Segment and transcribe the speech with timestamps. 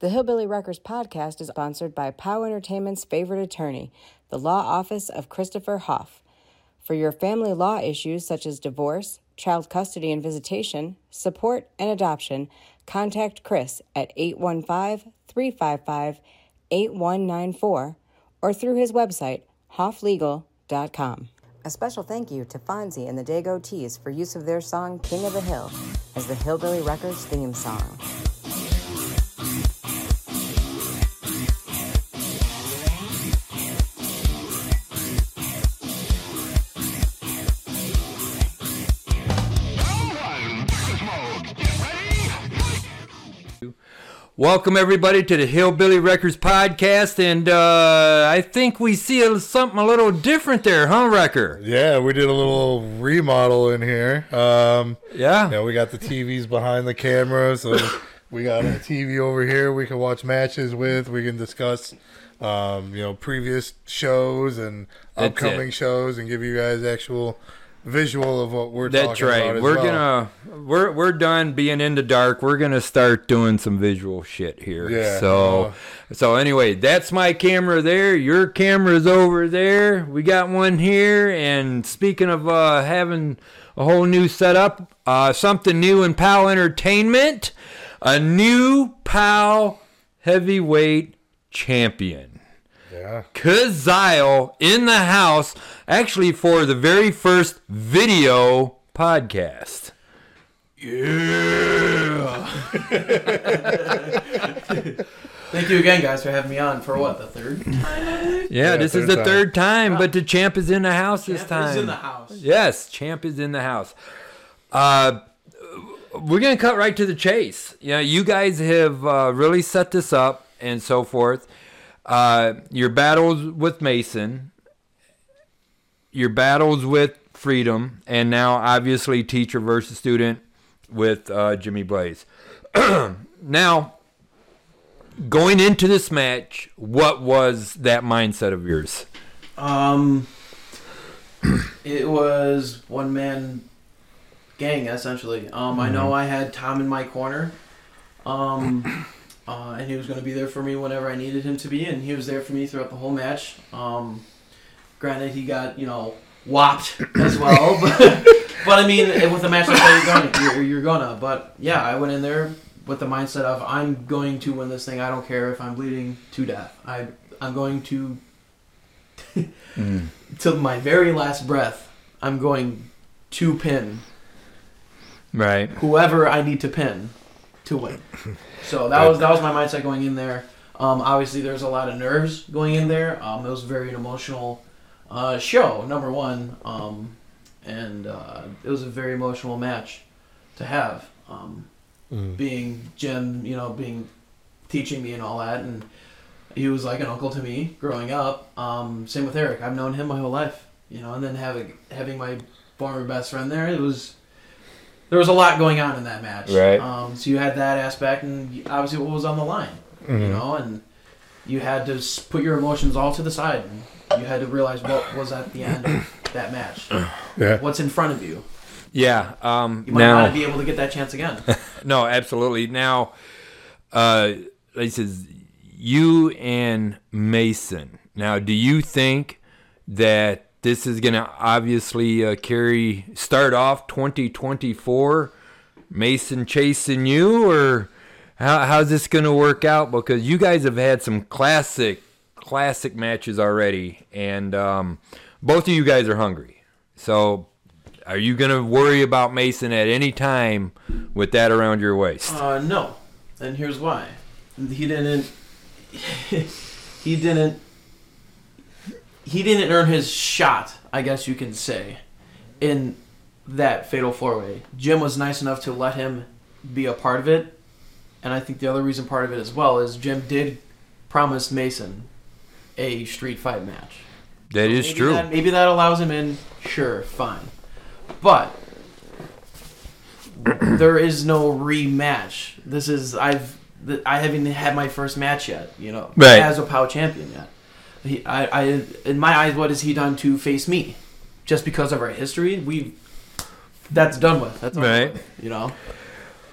[0.00, 3.92] The Hillbilly Wreckers podcast is sponsored by POWW Entertainment's favorite attorney,
[4.30, 6.22] the Law Office of Christopher Haaff.
[6.82, 12.48] For your family law issues such as divorce, child custody and visitation, support, and adoption,
[12.86, 16.20] contact Chris at 815 355
[16.70, 17.96] 8194
[18.40, 19.42] or through his website,
[19.74, 21.28] haafflegal.com.
[21.62, 24.98] A special thank you to Fonzie and the Dago Tees for use of their song
[25.00, 25.70] King of the Hill
[26.16, 27.98] as the Hillbilly Wreckers theme song.
[44.40, 49.78] Welcome everybody to the Hillbilly Wreckers podcast, and uh, I think we see a, something
[49.78, 51.60] a little different there, huh, Wrecker?
[51.62, 54.24] Yeah, we did a little remodel in here.
[54.32, 55.50] Um, Yeah.
[55.50, 57.76] yeah, we got the TVs behind the camera, so
[58.30, 61.10] we got a TV over here we can watch matches with.
[61.10, 61.92] We can discuss,
[62.40, 65.74] um, you know, previous shows and That's upcoming it.
[65.74, 67.38] shows, and give you guys actual
[67.84, 69.54] visual of what we're That's talking about.
[69.54, 69.62] right.
[69.62, 69.84] We're well.
[70.46, 72.42] gonna we're we're done being in the dark.
[72.42, 74.88] We're gonna start doing some visual shit here.
[74.90, 75.72] Yeah, So uh,
[76.14, 78.14] so anyway, that's my camera there.
[78.14, 80.04] Your camera's over there.
[80.04, 81.30] We got one here.
[81.30, 83.38] And speaking of uh, having
[83.76, 87.52] a whole new setup, uh, something new in POWW Entertainment,
[88.02, 89.78] a new POWW
[90.20, 91.14] heavyweight
[91.50, 92.29] champion.
[93.00, 93.22] Yeah.
[93.32, 95.54] Kyzyle in the house,
[95.88, 99.92] actually for the very first video podcast.
[100.76, 102.46] Yeah.
[105.50, 108.46] Thank you again, guys, for having me on for what the third time.
[108.50, 109.24] Yeah, this is the time.
[109.24, 111.68] third time, but the champ is in the house this Champ time.
[111.70, 112.32] is in the house.
[112.36, 113.94] Yes, champ is in the house.
[114.70, 115.20] Uh,
[116.20, 117.74] we're gonna cut right to the chase.
[117.80, 121.46] You know, you guys have uh, really set this up and so forth.
[122.06, 124.52] Uh, your battles with Mason,
[126.10, 130.40] your battles with Freedom, and now obviously teacher versus student
[130.90, 132.26] with uh, Jimmy Blaze.
[133.42, 133.94] now,
[135.28, 139.06] going into this match, what was that mindset of yours?
[139.56, 140.26] Um,
[141.84, 143.62] it was one man
[144.58, 145.48] gang essentially.
[145.50, 147.52] Um, I know I had Tom in my corner.
[148.26, 149.06] Um,
[149.50, 151.68] uh, and he was going to be there for me whenever I needed him to
[151.68, 153.56] be, and he was there for me throughout the whole match.
[153.72, 154.24] Um,
[155.00, 156.14] granted, he got you know
[156.46, 157.98] whopped as well, but
[158.64, 161.18] but I mean, with a match like that, you're gonna you're, you're gonna.
[161.20, 162.54] But yeah, I went in there
[162.86, 165.00] with the mindset of I'm going to win this thing.
[165.00, 166.72] I don't care if I'm bleeding to death.
[166.86, 167.08] I
[167.40, 168.16] I'm going to
[170.38, 171.88] till my very last breath.
[172.22, 172.90] I'm going
[173.30, 174.00] to pin
[175.32, 175.70] Right.
[175.70, 177.10] whoever I need to pin
[177.70, 178.00] to win.
[178.62, 180.44] So that was that was my mindset going in there.
[180.78, 183.20] Um, obviously, there's a lot of nerves going in there.
[183.22, 184.62] Um, it was very an emotional
[185.10, 187.16] uh, show, number one, um,
[187.66, 190.02] and uh, it was a very emotional match
[190.56, 191.08] to have.
[191.28, 191.64] Um,
[192.12, 192.36] Mm.
[192.36, 194.08] Being Jim, you know, being
[194.68, 195.84] teaching me and all that, and
[196.56, 198.50] he was like an uncle to me growing up.
[198.58, 199.62] Um, same with Eric.
[199.62, 202.38] I've known him my whole life, you know, and then having having my
[202.78, 204.16] former best friend there, it was
[205.10, 206.50] there was a lot going on in that match.
[206.50, 206.80] Right.
[206.80, 209.68] Um, so you had that aspect, and obviously what was on the line,
[210.08, 210.30] you Mhm.
[210.30, 210.80] know, and
[211.46, 212.00] you had to
[212.30, 213.64] put your emotions all to the side,
[214.10, 216.88] and you had to realize what was at the end of that match,
[217.36, 217.60] Yeah.
[217.60, 218.44] what's in front of you.
[218.92, 219.32] Yeah.
[219.42, 221.42] Um, You might now, not be able to get that chance again.
[221.84, 222.66] no, absolutely.
[222.66, 223.12] Now,
[223.92, 224.32] uh,
[224.76, 225.24] I says,
[225.76, 227.98] you and Mason.
[228.14, 229.40] Now, do you think
[229.88, 235.32] that this is going to obviously uh, carry start off 2024?
[235.90, 237.88] Mason chasing you, or
[238.36, 239.90] how, how's this going to work out?
[239.90, 242.02] Because you guys have had some classic,
[242.36, 244.98] classic matches already, and um,
[245.42, 246.62] both of you guys are hungry.
[246.94, 247.46] So,
[248.06, 250.72] are you going to worry about Mason at any time
[251.12, 252.32] with that around your waist?
[252.34, 252.94] Uh, no,
[253.40, 254.06] and here's why.
[254.56, 255.30] He didn't.
[255.90, 257.60] he didn't.
[259.30, 261.98] He didn't earn his shot, I guess you can say,
[262.60, 262.96] in
[263.46, 264.62] that fatal four way.
[264.76, 266.24] Jim was nice enough to let him
[266.74, 267.56] be a part of it,
[268.24, 270.58] and I think the other reason part of it as well is Jim did
[271.08, 272.08] promise Mason
[272.76, 273.98] a street fight match.
[274.52, 275.12] that is Maybe true.
[275.12, 276.36] That, maybe that allows him in.
[276.62, 277.46] Sure, fine.
[278.20, 278.52] But
[280.42, 282.54] there is no rematch.
[282.66, 283.56] This is I've
[284.04, 285.72] I haven't had my first match yet.
[285.78, 286.40] You know, Right.
[286.42, 287.48] as a POWW champion yet.
[288.02, 288.62] He, I, I,
[289.04, 290.96] in my eyes, what has he done to face me?
[291.44, 292.94] Just because of our history, we,
[293.90, 294.60] that's done with.
[294.60, 295.12] That's over Right.
[295.12, 295.74] with, you know, he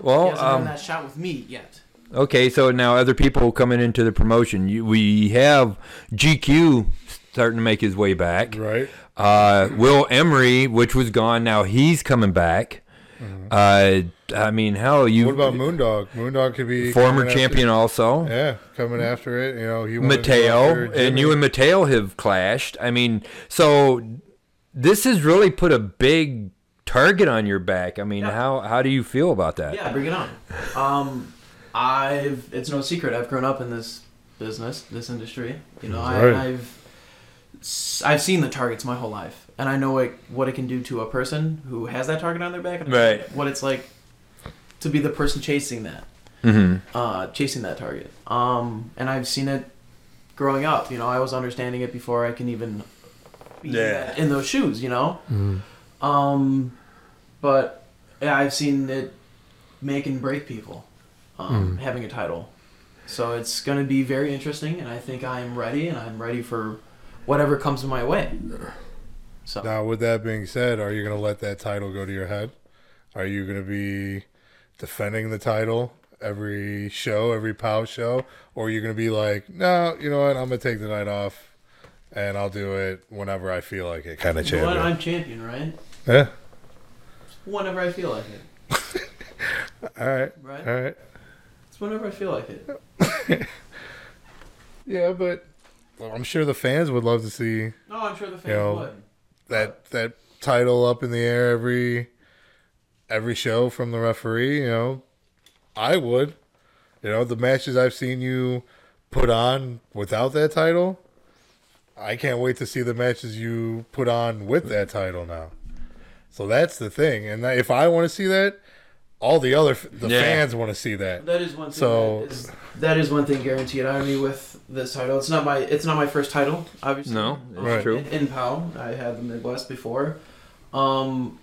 [0.04, 1.82] Well, hasn't had um, that shot with me yet.
[2.14, 4.68] Okay, so now other people coming into the promotion.
[4.70, 5.78] You, we have
[6.14, 6.88] GQ
[7.34, 8.56] starting to make his way back.
[8.58, 8.90] Right.
[9.16, 12.82] Uh, Will Emery, which was gone, now he's coming back.
[13.52, 14.02] Uh,
[14.36, 15.26] I mean, hell, you.
[15.28, 16.08] What about Moondog?
[16.16, 18.28] Moondog could be former coming after- champion also.
[18.28, 19.56] yeah, coming after it.
[19.60, 20.36] You know, he wanted to go
[20.76, 22.76] Mateo and you and Mateo have clashed.
[22.82, 24.02] I mean, so
[24.74, 26.52] this has really put a big
[26.86, 28.00] target on your back.
[28.00, 28.32] I mean, Yeah.
[28.32, 29.74] how how do you feel about that?
[29.76, 30.30] Yeah, bring it on.
[30.76, 31.34] Um,
[31.74, 34.02] I've it's no secret I've grown up in this
[34.40, 35.62] business, this industry.
[35.82, 36.36] You know, I, Right.
[36.36, 36.78] I've
[37.62, 40.68] s- I've seen the targets my whole life, and I know it, what it can
[40.68, 42.82] do to a person who has that target on their back.
[42.82, 43.22] and Right.
[43.36, 43.88] What it's like
[44.82, 46.04] to be the person chasing that,
[46.44, 48.12] hmm uh, chasing that target.
[48.28, 49.66] Um, and I've seen it
[50.36, 50.92] growing up.
[50.92, 52.84] You know, I was understanding it before I can even
[53.62, 54.16] be Yeah.
[54.16, 54.82] in those shoes.
[54.84, 55.20] You know.
[55.32, 55.62] Mhm.
[56.02, 56.72] Um,
[57.42, 57.84] but
[58.22, 59.14] yeah, I've seen it
[59.82, 60.86] make and break people
[61.40, 62.50] um, having a title.
[63.06, 66.42] So it's going to be very interesting, and I think I'm ready, and I'm ready
[66.42, 66.78] for
[67.26, 68.38] whatever comes my way.
[69.46, 72.12] So Now, with that being said, are you going to let that title go to
[72.12, 72.52] your head?
[73.16, 74.26] Are you going to be
[74.78, 78.26] defending the title every show, every POWW show?
[78.56, 80.38] Or you're going to be like, no, you know what?
[80.38, 81.52] I'm going to take the night off
[82.12, 84.78] and I'll do it whenever I feel like it, kind of what?
[84.78, 85.78] I'm champion, right?
[86.08, 86.28] Yeah.
[87.46, 89.10] Whenever I feel like it,
[90.00, 90.32] All right.
[90.42, 90.68] right?
[90.68, 90.96] All right.
[91.70, 93.48] It's whenever I feel like it.
[94.86, 95.46] Yeah, but
[96.00, 98.54] well, I'm sure the fans would love to see No, I'm sure the fans You
[98.54, 99.04] know, would.
[99.50, 102.08] that that title up in the air every
[103.10, 104.62] every show from the referee.
[104.62, 105.02] You know,
[105.76, 106.36] I would.
[107.04, 108.64] You know, the matches I've seen you
[109.12, 111.00] put on without that title,
[111.98, 115.52] I can't wait to see the matches you put on with that title now.
[116.30, 118.60] So that's the thing, and if I want to see that,
[119.20, 120.22] all the other the Yeah.
[120.22, 121.26] fans want to see that.
[121.26, 121.80] That is one thing.
[121.80, 125.18] So- that, is, that is one thing guaranteed on me with this title.
[125.18, 127.16] It's not my it's not my first title, obviously.
[127.16, 127.82] No, it's Right.
[127.82, 127.98] true.
[127.98, 130.18] In, in POWW, I had the Midwest before.
[130.74, 131.40] Um,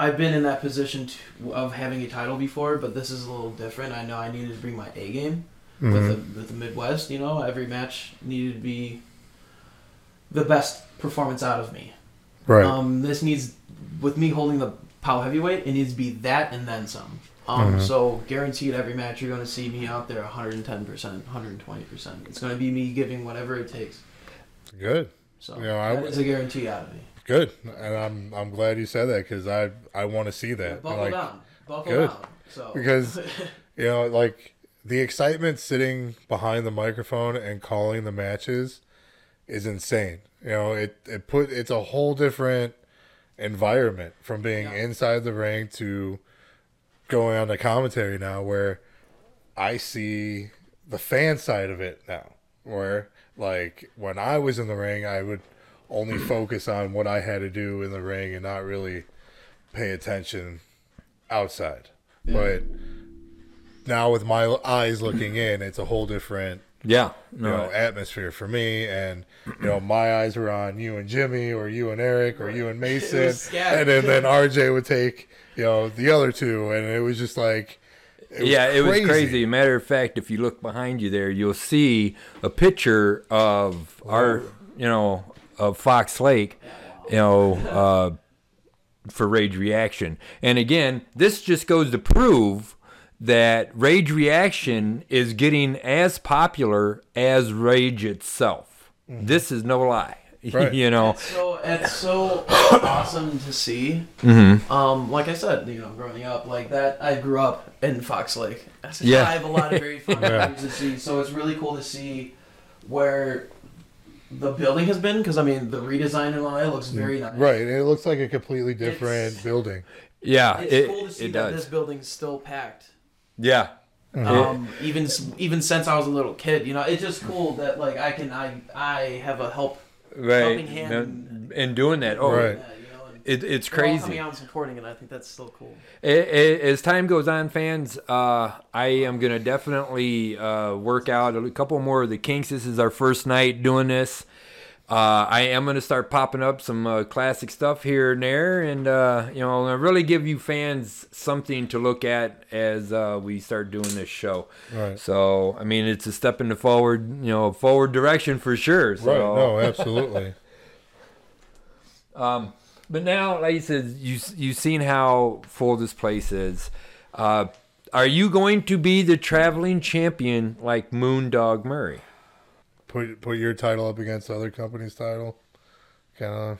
[0.00, 1.08] I've been in that position
[1.42, 3.92] to, of having a title before, but this is a little different.
[3.92, 5.44] I know I needed to bring my A game
[5.80, 6.08] with Mhm.
[6.34, 7.10] the with the Midwest.
[7.10, 9.02] You know, every match needed to be
[10.30, 11.94] the best performance out of me.
[12.46, 12.64] Right.
[12.64, 13.52] Um, this needs,
[14.00, 14.72] with me holding the
[15.02, 17.20] POWW heavyweight, it needs to be that and then some.
[17.48, 17.80] Um, Mhm.
[17.80, 22.26] So guaranteed every match you're going to see me out there 110%, 120%.
[22.28, 23.98] It's going to be me giving whatever it takes.
[24.78, 25.08] Good.
[25.40, 27.00] So Yeah, I that would- is a guarantee out of me.
[27.28, 27.52] Good.
[27.64, 30.82] And I'm I'm glad you said that because I I want to see that.
[30.82, 31.40] Buckle Like, down.
[31.68, 32.08] Buckle good.
[32.08, 32.26] down.
[32.50, 33.20] So Because-
[33.76, 34.54] You know, like
[34.84, 38.80] the excitement sitting behind the microphone and calling the matches
[39.46, 40.18] is insane.
[40.42, 42.74] You know, it it put it's a whole different
[43.38, 44.74] environment from being Yeah.
[44.84, 46.18] inside the ring to
[47.06, 48.80] going on the commentary now where
[49.56, 50.50] I see
[50.88, 52.32] the fan side of it now.
[52.64, 55.40] Where like when I was in the ring I would
[55.90, 59.04] only focus on what I had to do in the ring and not really
[59.72, 60.60] pay attention
[61.30, 61.88] outside.
[62.24, 62.62] But
[63.86, 67.12] now with my eyes looking in, it's a whole different Yeah.
[67.34, 68.86] you know atmosphere for me.
[68.86, 72.50] And you know my eyes were on you and Jimmy, or you and Eric, or
[72.50, 73.88] you and Mason, was scattered.
[73.88, 77.36] and then then RJ would take you know the other two, and it was just
[77.36, 77.80] like
[78.30, 79.46] it was yeah, it was crazy.
[79.46, 84.10] Matter of fact, if you look behind you there, you'll see a picture of oh.
[84.10, 84.42] our,
[84.76, 85.24] you know,
[85.58, 86.60] of Fox Lake,
[87.10, 88.10] you know, uh,
[89.10, 90.18] for Rage Reaction.
[90.42, 92.76] And again, this just goes to prove
[93.20, 98.90] that Rage Reaction is getting as popular as Rage itself.
[99.08, 100.16] This is no lie.
[100.52, 100.72] Right.
[100.72, 104.04] you know, It's so it's so awesome to see.
[104.22, 104.70] Mhm.
[104.70, 108.36] Um, like I said, you know, growing up like that, I grew up in Fox
[108.36, 108.64] Lake.
[108.92, 109.22] So Yeah.
[109.28, 110.28] I have a lot of very fun Yeah.
[110.28, 110.96] memories to see.
[110.96, 112.34] So it's really cool to see
[112.86, 113.48] where
[114.30, 117.34] the building has been because I mean the redesign and all that looks very nice.
[117.36, 117.60] right.
[117.62, 119.84] And it looks like a completely different It's- building.
[120.22, 121.54] yeah, It's it, cool to see it that does.
[121.62, 122.90] this building's still packed.
[123.38, 123.68] yeah.
[124.14, 125.06] Um, even
[125.36, 128.10] even since I was a little kid, you know, it's just cool that like I
[128.12, 129.80] can I I have a help
[130.16, 130.38] Right.
[130.40, 131.52] helping hand.
[131.54, 132.18] And doing that.
[132.18, 132.58] Oh, Right.
[133.28, 134.02] It, it's they're all crazy.
[134.02, 134.84] coming out and supporting it.
[134.84, 135.74] I think that's so cool.
[136.02, 141.08] A- a- As time goes on, fans, uh, I am going to definitely uh, work
[141.08, 142.48] out a couple more of the kinks.
[142.48, 144.24] This is our first night doing this.
[144.90, 148.62] Uh, I am going to start popping up some uh, classic stuff here and there,
[148.62, 152.90] and uh, you know, I'm gonna really give you fans something to look at as
[152.90, 154.46] uh, we start doing this show.
[154.74, 154.98] Right.
[154.98, 158.96] So, I mean, it's a step in the forward, you know, forward direction for sure.
[158.96, 159.18] So, Right.
[159.18, 160.32] No, absolutely.
[162.16, 162.52] Um,
[162.90, 166.70] but now, like you said, you you've seen how full this place is.
[167.14, 167.46] Uh,
[167.92, 172.00] Are you going to be the traveling champion like Moondog Murray?
[172.86, 175.36] Put put your title up against other company's title.
[176.18, 176.58] Kind of,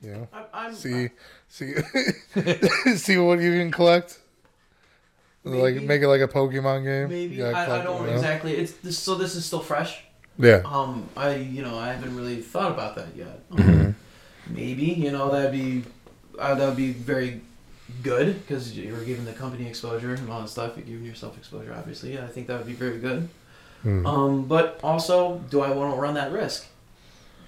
[0.00, 0.28] you know.
[0.32, 1.10] I, I'm, See,
[1.48, 1.74] see,
[2.96, 4.18] see what you can collect.
[5.44, 7.08] Like make it like a Pokemon game.
[7.10, 8.14] maybe You gotta I, I don't you know?
[8.14, 8.54] exactly.
[8.54, 10.02] It's this, so this is still fresh.
[10.38, 10.62] Yeah.
[10.64, 13.42] Um, I you know I haven't really thought about that yet.
[13.50, 13.94] Um.
[14.48, 15.84] Maybe you know that'd be
[16.38, 17.40] uh, that would be very
[18.02, 20.76] good because you're giving the company exposure and all that stuff.
[20.76, 22.14] You're giving yourself exposure, obviously.
[22.14, 23.28] Yeah, I think that would be very good.
[23.82, 24.06] Hmm.
[24.06, 26.66] Um, but also, do I want to run that risk?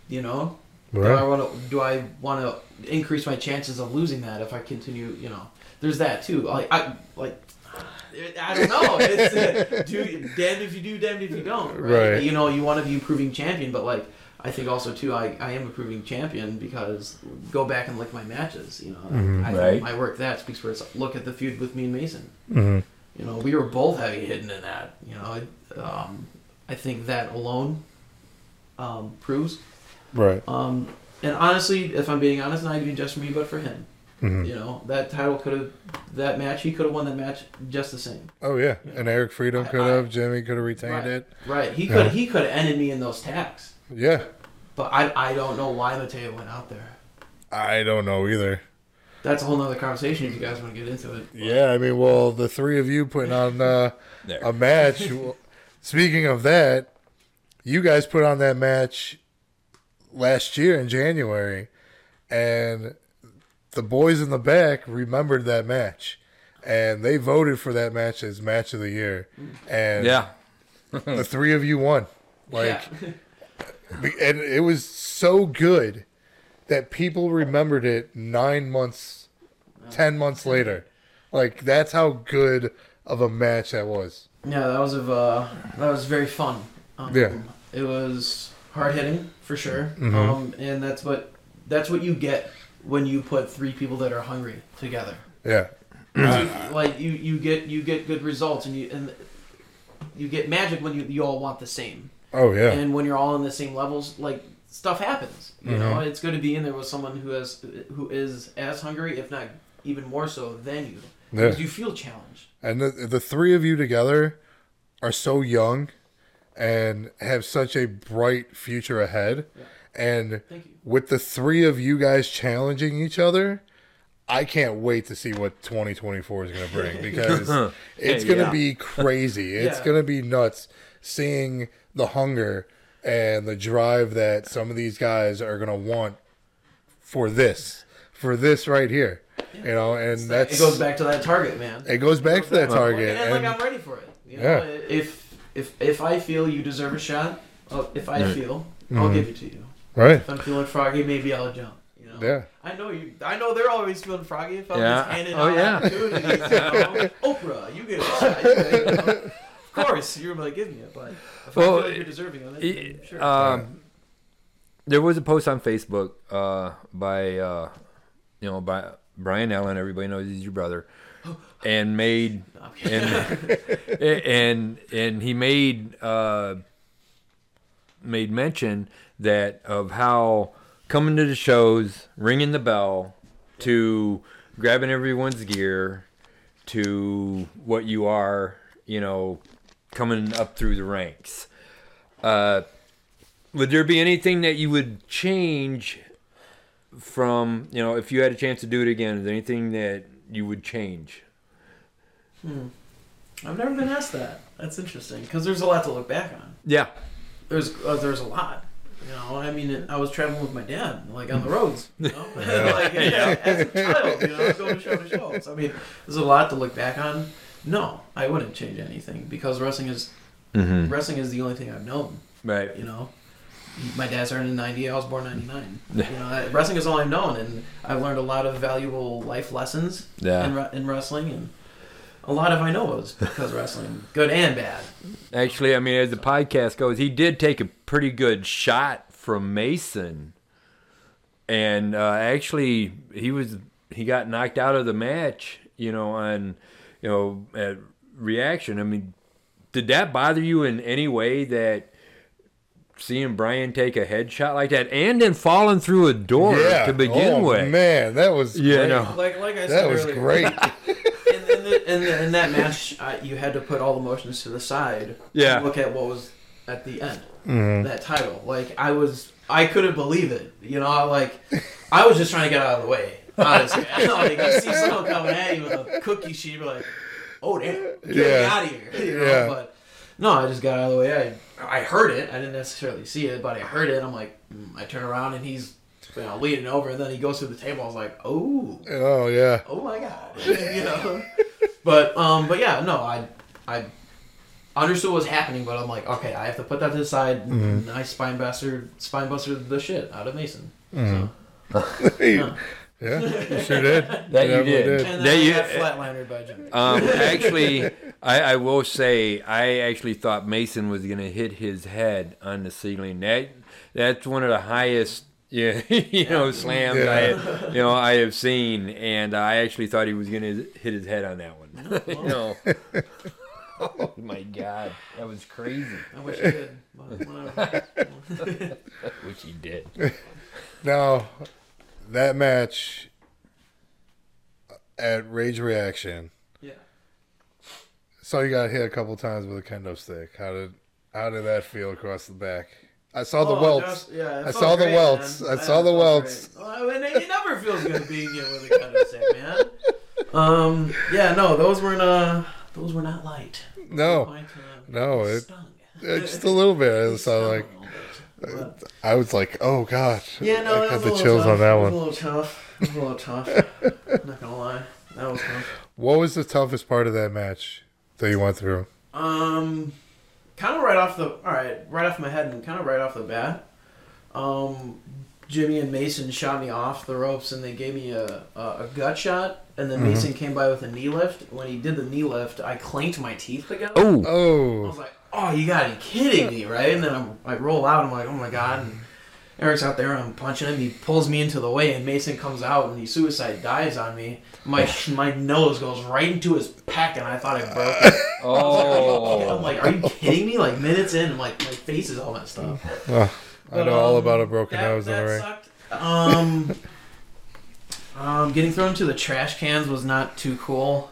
[0.08, 0.58] You know,
[0.92, 4.52] do I want to do I want to increase my chances of losing that if
[4.52, 5.16] I continue?
[5.20, 5.48] You know,
[5.80, 6.42] there's that too.
[6.42, 7.42] Like I like.
[8.40, 8.96] I don't know.
[9.00, 11.76] It's uh, do damned if you do, damned if you don't.
[11.78, 12.12] Right.
[12.12, 12.22] Right.
[12.22, 14.06] You know, you want to be a proving champion, but like
[14.46, 17.16] I think also too, I, I am a proving champion because
[17.50, 18.80] go back and look my matches.
[18.82, 19.44] You know, Mhm.
[19.44, 19.82] I, Right.
[19.82, 20.94] my work that speaks for itself.
[20.94, 22.30] Look at the feud with me and Mason.
[22.52, 22.82] Mhm.
[23.18, 24.94] You know, we were both heavy hidden in that.
[25.06, 26.26] You know, it, um,
[26.68, 27.82] I think that alone
[28.78, 29.58] um, proves.
[30.12, 30.42] Right.
[30.46, 30.88] Um,
[31.22, 33.86] and honestly, if I'm being honest, not even just for me, but for him.
[34.22, 34.46] Mhm.
[34.46, 35.70] You know, that title could have,
[36.14, 38.30] that match, he could have won that match just the same.
[38.42, 40.08] Oh yeah, and Eric Freedom could have.
[40.08, 41.06] Jimmy could have retained Right.
[41.06, 41.32] it.
[41.46, 41.72] Right.
[41.72, 42.08] He could Yeah.
[42.10, 43.74] he could have ended me in those tags.
[43.94, 44.22] Yeah.
[44.76, 46.96] But I, I don't know why Mateo went out there.
[47.50, 48.60] I don't know either.
[49.22, 51.26] That's a whole nother conversation if you guys want to get into it.
[51.34, 53.90] Yeah, I mean, well, the three of you putting on uh,
[54.42, 55.10] a match.
[55.10, 55.36] well,
[55.80, 56.94] Speaking of that,
[57.64, 59.18] you guys put on that match
[60.12, 61.68] last year in January,
[62.28, 62.96] and
[63.70, 66.18] the boys in the back remembered that match,
[66.64, 69.28] and they voted for that match as match of the year,
[69.68, 70.28] and Yeah.
[70.90, 72.06] the three of you won.
[72.50, 73.08] Like, yeah.
[73.90, 76.04] And it was so good
[76.68, 79.28] that people remembered it nine months,
[79.90, 80.86] ten months later.
[81.32, 82.72] Like that's how good
[83.06, 84.28] of a match that was.
[84.44, 86.62] Yeah, that was of uh, that was very fun.
[86.98, 87.32] Um, Yeah.
[87.72, 89.92] it was hard hitting for sure.
[89.98, 90.14] Mhm.
[90.14, 91.32] Um, and that's what
[91.68, 92.50] that's what you get
[92.84, 95.16] when you put three people that are hungry together.
[95.44, 95.68] Yeah,
[96.72, 99.12] like you, you get you get good results, and you and
[100.16, 102.10] you get magic when you you all want the same.
[102.36, 105.52] Oh yeah, And when you're all on the same levels, like stuff happens.
[105.62, 105.78] You Mhm.
[105.80, 107.64] know, it's good to be in there with someone who has
[107.94, 109.48] who is as hungry, if not
[109.84, 110.98] even more so, than you.
[111.32, 111.56] yeah.
[111.56, 112.46] You feel challenged.
[112.62, 114.38] And the the three of you together
[115.02, 115.88] are so young
[116.56, 119.46] and have such a bright future ahead.
[119.56, 119.64] Yeah.
[119.94, 120.72] And Thank you.
[120.84, 123.62] with the three of you guys challenging each other,
[124.28, 127.48] I can't wait to see what 2024 is going to bring because
[127.98, 128.50] it's going to Yeah.
[128.50, 129.56] be crazy.
[129.64, 129.84] It's Yeah.
[129.84, 130.68] going to be nuts
[131.06, 132.66] seeing the hunger
[133.04, 136.16] and the drive that some of these guys are going to want
[137.00, 139.22] for this, for this right here.
[139.54, 141.82] You know, and that's it goes back to that target, man.
[141.88, 143.16] it goes back to that Like, target.
[143.16, 144.08] and, like I'm ready for it.
[144.28, 144.58] You know, Yeah.
[144.88, 148.34] if if if I feel you deserve a shot, uh, if I Right.
[148.34, 149.14] feel, I'll Mhm.
[149.14, 149.64] give it to you.
[149.94, 150.16] right?
[150.16, 151.74] If I'm feeling froggy, maybe I'll jump.
[151.98, 152.18] You know.
[152.20, 152.42] Yeah.
[152.62, 153.12] I know you.
[153.24, 154.58] I know they're always feeling froggy.
[154.58, 154.96] If I'm Yeah.
[154.98, 155.76] just handing Oh, out yeah.
[155.76, 158.44] opportunities, you know, Oprah, you get a shot.
[158.44, 159.30] You get, you know.
[159.76, 161.12] Of course, you're like, give me it, but
[161.46, 163.22] if Well, I feel like you're deserving of it, It- sure.
[163.22, 163.80] um,
[164.86, 167.70] there was a post on Facebook uh, by uh,
[168.40, 169.76] you know by Brian Allen.
[169.76, 170.86] Everybody knows he's your brother,
[171.64, 173.58] and made No, I'm kidding.
[174.00, 176.56] and and and he made uh,
[178.02, 180.52] made mention that of how
[180.88, 183.14] coming to the shows, ringing the bell,
[183.60, 184.22] to
[184.58, 186.04] grabbing everyone's gear,
[186.66, 188.56] to what you are,
[188.86, 189.38] you know,
[189.92, 191.48] coming up through the ranks.
[192.22, 192.62] Uh,
[193.52, 196.00] would there be anything that you would change
[196.98, 199.18] from, you know, if you had a chance to do it again?
[199.18, 201.22] Is there anything that you would change?
[202.42, 202.68] Hmm.
[203.44, 204.40] I've never been asked that.
[204.58, 206.54] That's interesting because there's a lot to look back on.
[206.64, 206.86] Yeah.
[207.48, 208.64] There's uh, there's a lot.
[209.06, 211.90] You know, I mean, I was traveling with my dad, like on the roads.
[211.98, 215.38] You know, like you know, as a child, you know, going to show to show.
[215.38, 215.72] So I mean,
[216.06, 217.30] there's a lot to look back on.
[217.66, 220.10] No, I wouldn't change anything because wrestling is
[220.54, 220.88] Mm-hmm.
[220.90, 222.18] wrestling is the only thing I've known.
[222.42, 222.74] Right.
[222.78, 223.10] You know,
[223.94, 224.88] my dad started in '90.
[224.88, 225.80] I was born in '99.
[225.94, 229.20] You know, I- wrestling is all I've known, and I've learned a lot of valuable
[229.20, 230.46] life lessons Yeah.
[230.70, 231.48] in, in wrestling, and
[232.24, 234.82] a lot of I know was because wrestling, good and bad.
[235.34, 239.52] Actually, I mean, as the podcast goes, he did take a pretty good shot from
[239.52, 240.32] Mason,
[241.48, 243.58] and uh, actually, he was
[243.90, 245.60] he got knocked out of the match.
[245.76, 246.56] You know, on
[247.06, 247.78] you know at
[248.16, 248.80] reaction.
[248.80, 249.14] I mean,
[249.70, 251.92] did that bother you in any way that?
[252.98, 256.86] Seeing Brian take a headshot like that and then falling through a door yeah.
[256.86, 257.68] to begin oh, with.
[257.68, 258.88] Man, that was Yeah, great.
[258.88, 259.14] no.
[259.14, 260.46] Like like I said That was earlier, great.
[260.46, 264.00] and, and the, in, the, in that match, uh, you had to put all the
[264.00, 265.16] motions to the side.
[265.34, 265.58] Yeah.
[265.58, 266.30] To look at what was
[266.66, 267.20] at the end.
[267.46, 267.84] Mhm.
[267.84, 270.54] That title, like I was, I couldn't believe it.
[270.62, 271.38] You know, like
[271.92, 273.18] I was just trying to get out of the way.
[273.38, 276.66] Honestly, I know like you see someone coming at you with a cookie sheet, you're
[276.66, 276.84] like,
[277.42, 278.48] oh damn, get me Yeah.
[278.50, 279.04] out of here.
[279.04, 279.24] You know?
[279.24, 279.46] Yeah.
[279.48, 279.74] But
[280.18, 281.34] no, I just got out of the way.
[281.60, 282.30] I I heard it.
[282.30, 284.02] I didn't necessarily see it, but I heard it.
[284.02, 284.76] I'm like, mm.
[284.76, 285.74] I turn around and he's
[286.16, 287.82] you know, leaning over, and then he goes through the table.
[287.82, 289.60] I was like, oh, Oh yeah.
[289.68, 291.22] oh my god, you know.
[291.84, 293.26] But um, but yeah, no, I
[293.68, 293.84] I
[294.74, 297.04] understood what was happening, but I'm like, okay, I have to put that to the
[297.04, 297.42] side.
[297.46, 300.70] And I spine buster, spine buster the shit out of Mason.
[300.94, 301.28] So,
[302.20, 302.56] yeah,
[303.00, 304.04] you sure did.
[304.30, 304.88] That you definitely did.
[304.88, 305.66] and then That I you- got
[305.98, 306.70] flatlined by Jimmy.
[306.72, 307.84] Um, actually,
[308.22, 312.64] I, I will say I actually thought Mason was going to hit his head on
[312.64, 313.20] the ceiling.
[313.20, 313.48] That
[313.92, 318.88] that's one of the highest, yeah, you know, slams I, you know, I have seen,
[318.90, 322.02] and I actually thought he was going to hit his head on that one.
[322.06, 322.56] you know.
[323.78, 325.84] Oh my God, that was crazy.
[326.16, 326.70] I wish I did.
[326.94, 328.78] But whatever.
[329.24, 329.86] Which he did.
[330.82, 331.28] Now,
[332.10, 333.10] that match
[334.98, 336.72] at Rage Reaction, yeah.
[338.22, 340.30] saw you got hit a couple times with a kendo stick.
[340.38, 340.74] How did
[341.12, 342.68] how did that feel across the back?
[343.14, 343.86] I saw the Oh, welts.
[343.86, 345.40] just- yeah, I saw the welts.
[345.40, 345.58] man.
[345.58, 346.48] I saw it the welts.
[346.48, 346.66] great.
[346.66, 349.64] Well, I mean, it never feels good being hit with a kendo stick, man.
[350.34, 352.42] Um, yeah, no, those weren't uh,
[352.74, 353.62] those were not light.
[353.88, 354.42] No, uh,
[354.88, 355.66] no, it- stung.
[356.02, 356.92] uh, just a little bit.
[356.92, 357.75] I It saw like a little bit.
[358.54, 360.22] But- I was like, oh god.
[360.40, 361.52] Yeah, no, I that got was the a chills tough.
[361.52, 361.92] on that It was one.
[361.92, 362.76] a little tough.
[362.80, 363.48] It was a little tough.
[364.24, 364.82] not gonna lie,
[365.16, 365.66] that was tough.
[365.96, 367.82] What was the toughest part of that match
[368.18, 368.86] that you went through?
[369.14, 369.92] Um,
[370.56, 373.00] kind of right off the all right, right off my head, and kind of right
[373.00, 373.64] off the bat.
[374.34, 375.00] Um,
[375.48, 378.90] Jimmy and Mason shot me off the ropes, and they gave me a a, a
[378.94, 381.50] gut shot, and then Mason came by with a knee lift.
[381.52, 383.94] When he did the knee lift, I clanked my teeth together.
[383.96, 387.38] I Oh, Oh, was like, "Oh, you gotta be kidding me, right?" And then I'm,
[387.44, 388.04] I roll out.
[388.04, 389.00] I'm like, "Oh my god!" And
[389.58, 390.12] Eric's out there.
[390.12, 390.78] and I'm punching him.
[390.78, 394.16] He pulls me into the way, and Mason comes out and he suicide dives on
[394.16, 394.40] me.
[394.64, 398.14] My my nose goes right into his pec, and I thought I broke it.
[398.42, 399.48] Oh.
[399.56, 400.58] I'm like, are you kidding me?
[400.58, 402.78] Like minutes in, I'm like, my face is all messed up.
[403.08, 403.34] oh,
[403.72, 405.68] I know all about a broken that, nose in that sucked.
[405.90, 406.74] Um,
[408.16, 411.10] um, getting thrown to the trash cans was not too cool.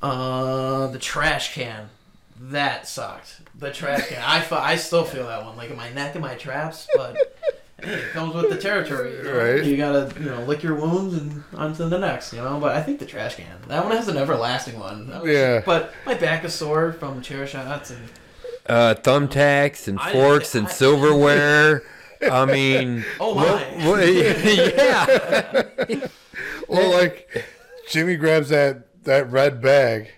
[0.00, 1.90] Uh, the trash can,
[2.50, 3.40] that sucked.
[3.58, 6.34] The trash can, I, I still feel that one, like in my neck and my
[6.34, 7.16] traps, but.
[7.82, 9.16] Hey, it comes with the territory.
[9.16, 9.38] You, know?
[9.54, 9.64] Right.
[9.64, 12.60] you gotta, you know, lick your wounds and on to the next, you know.
[12.60, 15.08] But I think the trash can, that one has an everlasting one.
[15.08, 15.62] Was- Yeah.
[15.66, 18.08] But my back is sore from chair shots and
[18.66, 21.82] uh, thumbtacks and I- forks and silverware.
[22.22, 23.64] I mean, oh my.
[23.88, 25.62] what- yeah,
[26.68, 27.44] Well, like
[27.88, 30.08] Jimmy grabs that that red bag,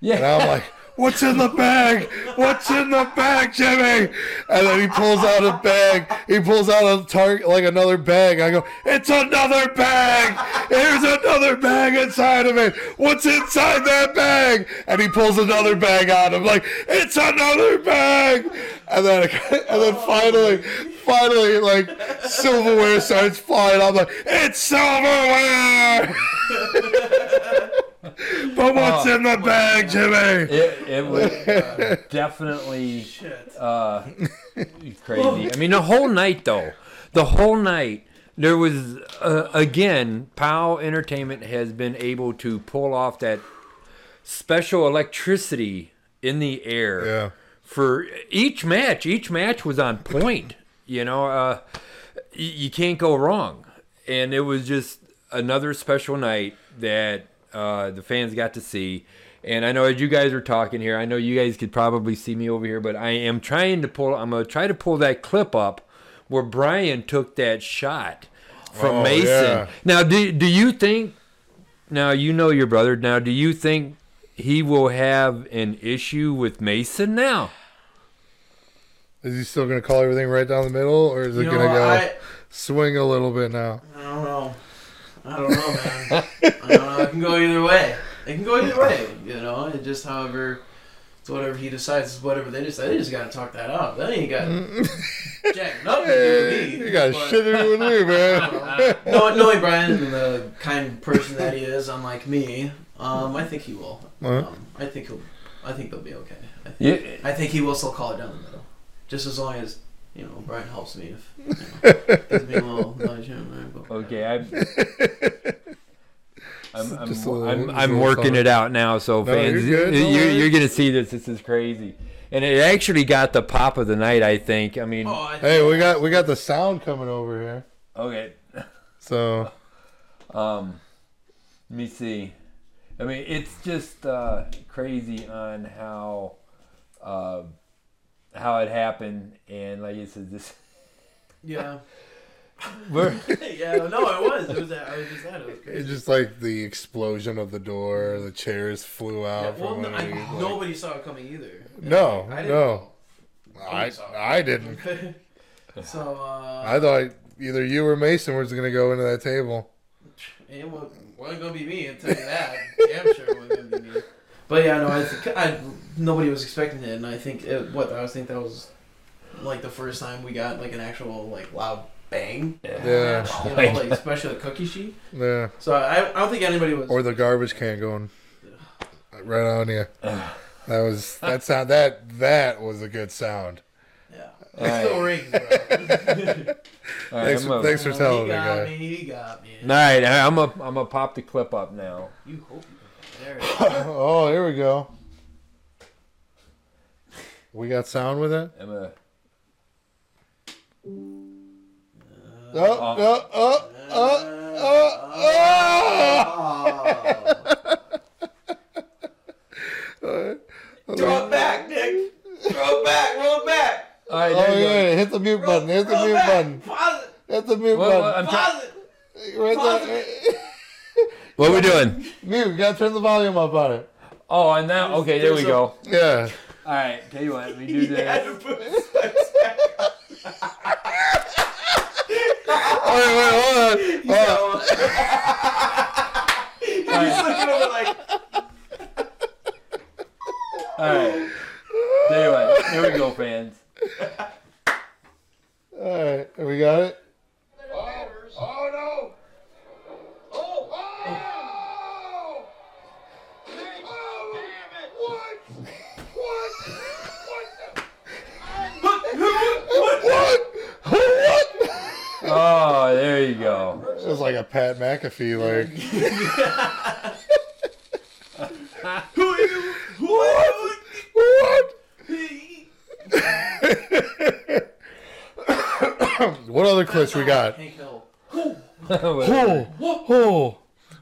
[0.00, 0.26] yeah, and.
[0.26, 0.64] I'm like,
[0.96, 2.08] "What's in the bag?
[2.36, 4.12] What's in the bag, Jimmy?"
[4.48, 6.06] And then he pulls out a bag.
[6.28, 8.40] He pulls out a target like another bag.
[8.40, 10.38] I go, "It's another bag.
[10.68, 12.76] Here's another bag inside of it.
[12.96, 16.32] What's inside that bag?" And he pulls another bag out.
[16.32, 18.48] I'm like, "It's another bag."
[18.88, 19.28] And then
[19.68, 20.58] and then finally,
[21.04, 21.90] finally, like
[22.22, 23.80] silverware starts flying.
[23.82, 26.14] I'm like, "It's silverware."
[28.56, 30.14] But what's in the bag, Jimmy?
[30.52, 33.52] It, it was uh, definitely Shit.
[33.58, 34.04] uh,
[35.04, 35.52] crazy.
[35.52, 36.72] I mean, the whole night, though,
[37.12, 43.18] the whole night, there was, uh, again, POWW Entertainment has been able to pull off
[43.20, 43.40] that
[44.22, 47.30] special electricity in the air Yeah.
[47.62, 49.06] for each match.
[49.06, 50.54] Each match was on point.
[50.86, 51.60] You know, uh,
[52.14, 52.20] y-
[52.54, 53.66] you can't go wrong.
[54.08, 55.00] And it was just
[55.32, 59.06] another special night that uh, the fans got to see.
[59.42, 62.14] And I know as you guys are talking here, I know you guys could probably
[62.14, 64.14] see me over here, but I am trying to pull.
[64.14, 65.82] I'm gonna try to pull that clip up
[66.28, 68.26] where Brian took that shot
[68.72, 69.26] from Oh, Mason.
[69.28, 69.66] yeah.
[69.84, 71.14] Now, do do you think?
[71.90, 72.96] Now you know your brother.
[72.96, 73.96] Now, do you think
[74.34, 77.50] he will have an issue with Mason now?
[79.22, 81.58] Is he still gonna call everything right down the middle, or is it You know,
[81.58, 82.12] gonna go I,
[82.50, 83.80] swing a little bit now?
[83.96, 84.54] I don't know.
[85.24, 86.24] I don't know, man.
[86.42, 86.98] I don't know.
[87.02, 87.96] It can go either way.
[88.26, 89.06] It can go either way.
[89.24, 90.60] You know, it just however,
[91.20, 92.88] it's whatever he decides is whatever they decide.
[92.88, 93.96] They just got to talk that out.
[93.96, 96.86] Then you got Jack nothing to do with me.
[96.86, 98.42] you got but- shit to do with me, man.
[98.42, 103.44] Uh, knowing, knowing Brian and the kind person that he is, unlike me, um, I
[103.44, 104.00] think he will.
[104.22, 104.38] Huh?
[104.48, 105.20] Um, I think he'll.
[105.64, 106.36] I think they'll be okay.
[106.66, 107.16] I think, Yeah.
[107.24, 108.66] I think he will still call it down the middle,
[109.08, 109.78] just as long as
[110.14, 111.14] you know Brian helps me.
[111.16, 114.36] If you know, gives me a little nudge here and Okay, I
[116.76, 118.36] I'm, I'm, Just a little- I'm, just a I'm working thought.
[118.36, 121.10] it out now, so No, fans, you're good, you're, you're gonna see this.
[121.10, 121.94] This is crazy,
[122.32, 124.24] and it actually got the pop of the night.
[124.24, 124.76] I think.
[124.76, 127.64] I mean, Oh, I Hey, we got we got the sound coming over here.
[127.96, 128.32] okay.
[128.98, 129.52] So
[130.32, 130.80] Um,
[131.70, 132.32] let me see.
[132.98, 136.36] I mean, it's just uh, crazy on how
[137.02, 137.42] uh,
[138.34, 140.54] how it happened, and like I said, this.
[141.44, 141.78] yeah.
[142.90, 143.10] We're,
[143.42, 144.48] yeah, no, it was.
[144.48, 144.72] It was.
[144.72, 145.40] I was just that.
[145.40, 145.78] It was crazy.
[145.80, 149.90] it's just like the explosion of the door, the chairs flew out Yeah, from well,
[149.90, 151.64] no, I, like- nobody saw it coming either.
[151.82, 152.88] no, I didn't no,
[153.60, 154.16] I Nobody saw it.
[154.16, 154.78] I didn't.
[155.84, 159.68] so uh, I thought either you or Mason was gonna go into that table.
[160.48, 160.84] it wa-
[161.18, 161.88] wasn't gonna be me.
[161.90, 162.56] I'll tell you that.
[162.78, 164.00] Damn sure it wasn't gonna be me.
[164.48, 165.58] But yeah, no, I, think I
[165.96, 168.70] nobody was expecting it, and I think it, what I was think that was
[169.40, 172.60] like the first time we got like an actual like loud bang.
[172.62, 173.26] Yeah.
[173.44, 174.94] You know, like especially the cookie sheet.
[175.12, 176.88] Yeah, So I, I don't think anybody was.
[176.90, 178.10] or the garbage can going
[179.22, 179.86] right on you.
[180.02, 183.60] That was that sound that that was a good sound.
[184.12, 184.28] yeah.
[184.56, 184.86] It Alright.
[184.86, 185.40] still rings, bro.
[187.12, 188.76] all right, Thanks, for, a- thanks for telling he me, got me.
[188.76, 189.50] He got me.
[189.62, 192.08] All right, I'm a, I'm gonna pop the clip up now.
[192.24, 192.73] You hope you.
[193.22, 193.38] There
[193.88, 194.88] oh, here we go.
[197.52, 198.50] We got sound with it.
[198.60, 198.90] I'm a, uh, uh,
[202.56, 202.96] Oh, uh,
[203.32, 206.54] oh, oh, oh, oh,
[210.02, 210.36] oh.
[210.96, 212.12] Throw it back, Nick.
[212.42, 213.16] Throw it back.
[213.16, 214.00] Roll it back.
[214.10, 214.70] all right, Oh there you go.
[214.72, 215.68] yeah, hit the mute button.
[215.68, 216.26] Hit the mute back.
[216.26, 216.60] button.
[216.60, 217.32] Pause it.
[217.34, 218.26] Hit the mute What, what, button.
[218.26, 219.38] I'm try- Pause it.
[219.38, 220.04] Right pause there.
[221.36, 222.04] what we doing?
[222.22, 222.46] Mute.
[222.48, 223.90] You gotta turn the volume up on it.
[224.30, 225.74] Oh, and now, okay, there we There's go.
[225.84, 226.30] Yeah.
[226.64, 228.42] All right, tell you what, let me do He had this.
[228.42, 229.90] to put his specs back on.
[232.94, 233.76] Wait, wait, hold on.
[234.08, 234.60] Hold on.
[237.04, 237.88] He's looking over like.
[240.78, 241.30] All right,
[242.08, 243.54] tell you what, here we go, fans.
[245.78, 246.98] All right, we got it.
[247.74, 249.12] Oh, oh no!
[250.32, 250.68] Oh!
[250.72, 250.74] Oh!
[253.86, 253.94] Oh!
[254.34, 254.90] Damn it!
[254.98, 255.36] What?
[256.14, 256.52] What?
[259.14, 259.58] What?
[260.04, 260.04] What?
[260.04, 260.40] What?
[262.26, 263.84] Oh, there you go.
[263.98, 265.68] It was like a Pat McAfee, like.
[269.14, 269.74] Who are you?
[269.96, 270.70] Who are you?
[271.12, 271.74] What?
[276.46, 277.56] What other clips we got?
[277.56, 278.04] Hank Hill.
[278.32, 278.56] Oh,
[280.08, 280.58] oh.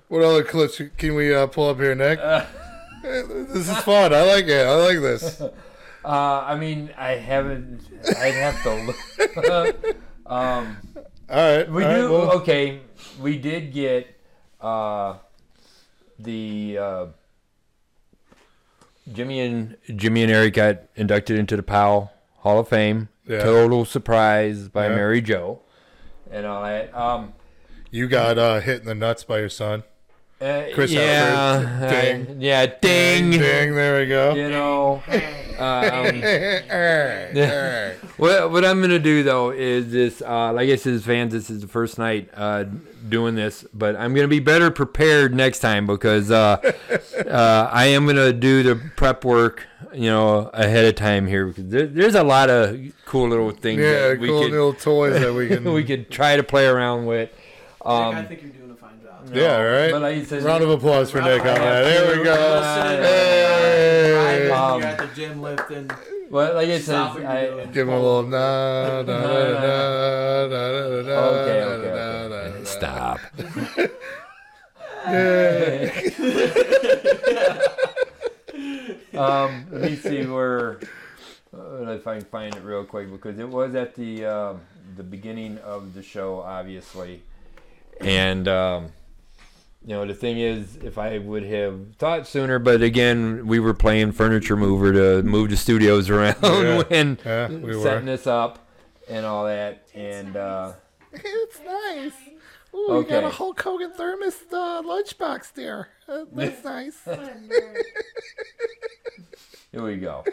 [0.09, 2.19] What other clips can we uh, pull up here, Nick?
[3.03, 4.13] this is fun.
[4.13, 4.67] I like it.
[4.67, 5.41] I like this.
[5.41, 5.51] Uh,
[6.05, 7.81] I mean, I haven't.
[8.19, 8.97] I'd have to look.
[10.27, 10.77] um,
[11.31, 11.71] All right.
[11.71, 12.11] we all right, do.
[12.13, 12.81] well, okay,
[13.21, 14.07] we did get
[14.61, 15.17] uh,
[16.19, 17.07] the uh,
[19.13, 23.09] Jimmy and Jimmy and Eric got inducted into the POWW Hall of Fame.
[23.27, 23.43] Yeah.
[23.43, 24.97] Total surprise by Yeah.
[24.97, 25.61] Mary Jo,
[26.31, 26.95] and all that.
[26.95, 27.33] Um,
[27.91, 29.85] You got uh, hit in the nuts by your son.
[30.41, 31.79] uh, Chris yeah.
[31.83, 32.41] I- Ding.
[32.41, 33.31] yeah, ding.
[33.31, 34.35] Ding, there we go.
[34.35, 35.03] You know.
[35.62, 36.22] Um.
[38.18, 40.22] What what I'm gonna do though is this.
[40.22, 42.64] Uh, like I said, fans, this is the first night uh,
[43.09, 46.59] doing this, but I'm gonna be better prepared next time because uh,
[47.27, 51.68] uh, I am gonna do the prep work, you know, ahead of time here because
[51.68, 55.18] there, there's a lot of cool little things Yeah, that we cool could little toys
[55.20, 55.64] that we can.
[55.72, 57.31] we could try to play around with.
[57.31, 57.38] Nick,
[57.85, 58.62] I Um, think you're doing
[59.23, 59.37] a fine job.
[59.37, 59.91] yeah, right.
[59.93, 61.83] but like I said, Round of applause for Nick on that.
[61.83, 62.63] There we go.
[62.63, 62.97] Hey.
[63.03, 64.51] Hey.
[64.51, 65.91] Um, You're at the gym lifting.
[66.31, 67.67] well, like I said, Stop what you're I.
[67.67, 71.19] Give him a little na na na na na na na.
[71.19, 71.95] okay, na, okay, na, okay.
[71.95, 72.41] na, na.
[72.65, 73.19] Stop.
[79.15, 80.79] um, let me see where
[81.53, 84.61] uh, if I can find it real quick because it was at the um,
[84.97, 87.23] the beginning of the show, obviously,
[88.01, 88.93] and um,
[89.85, 93.75] you know the thing is, if I would have thought sooner, but again, we were
[93.75, 96.83] playing furniture mover to move the studios around Yeah.
[96.88, 97.83] when Yeah, we were.
[97.83, 98.59] setting this up
[99.09, 100.37] and all that, and.
[100.37, 100.73] Uh,
[101.14, 102.14] It's nice.
[102.75, 103.37] Ooh, you got a Okay.
[103.37, 105.88] Hulk Hogan thermos uh, lunchbox there.
[106.09, 106.97] Uh, that's nice.
[109.73, 110.25] Here we go.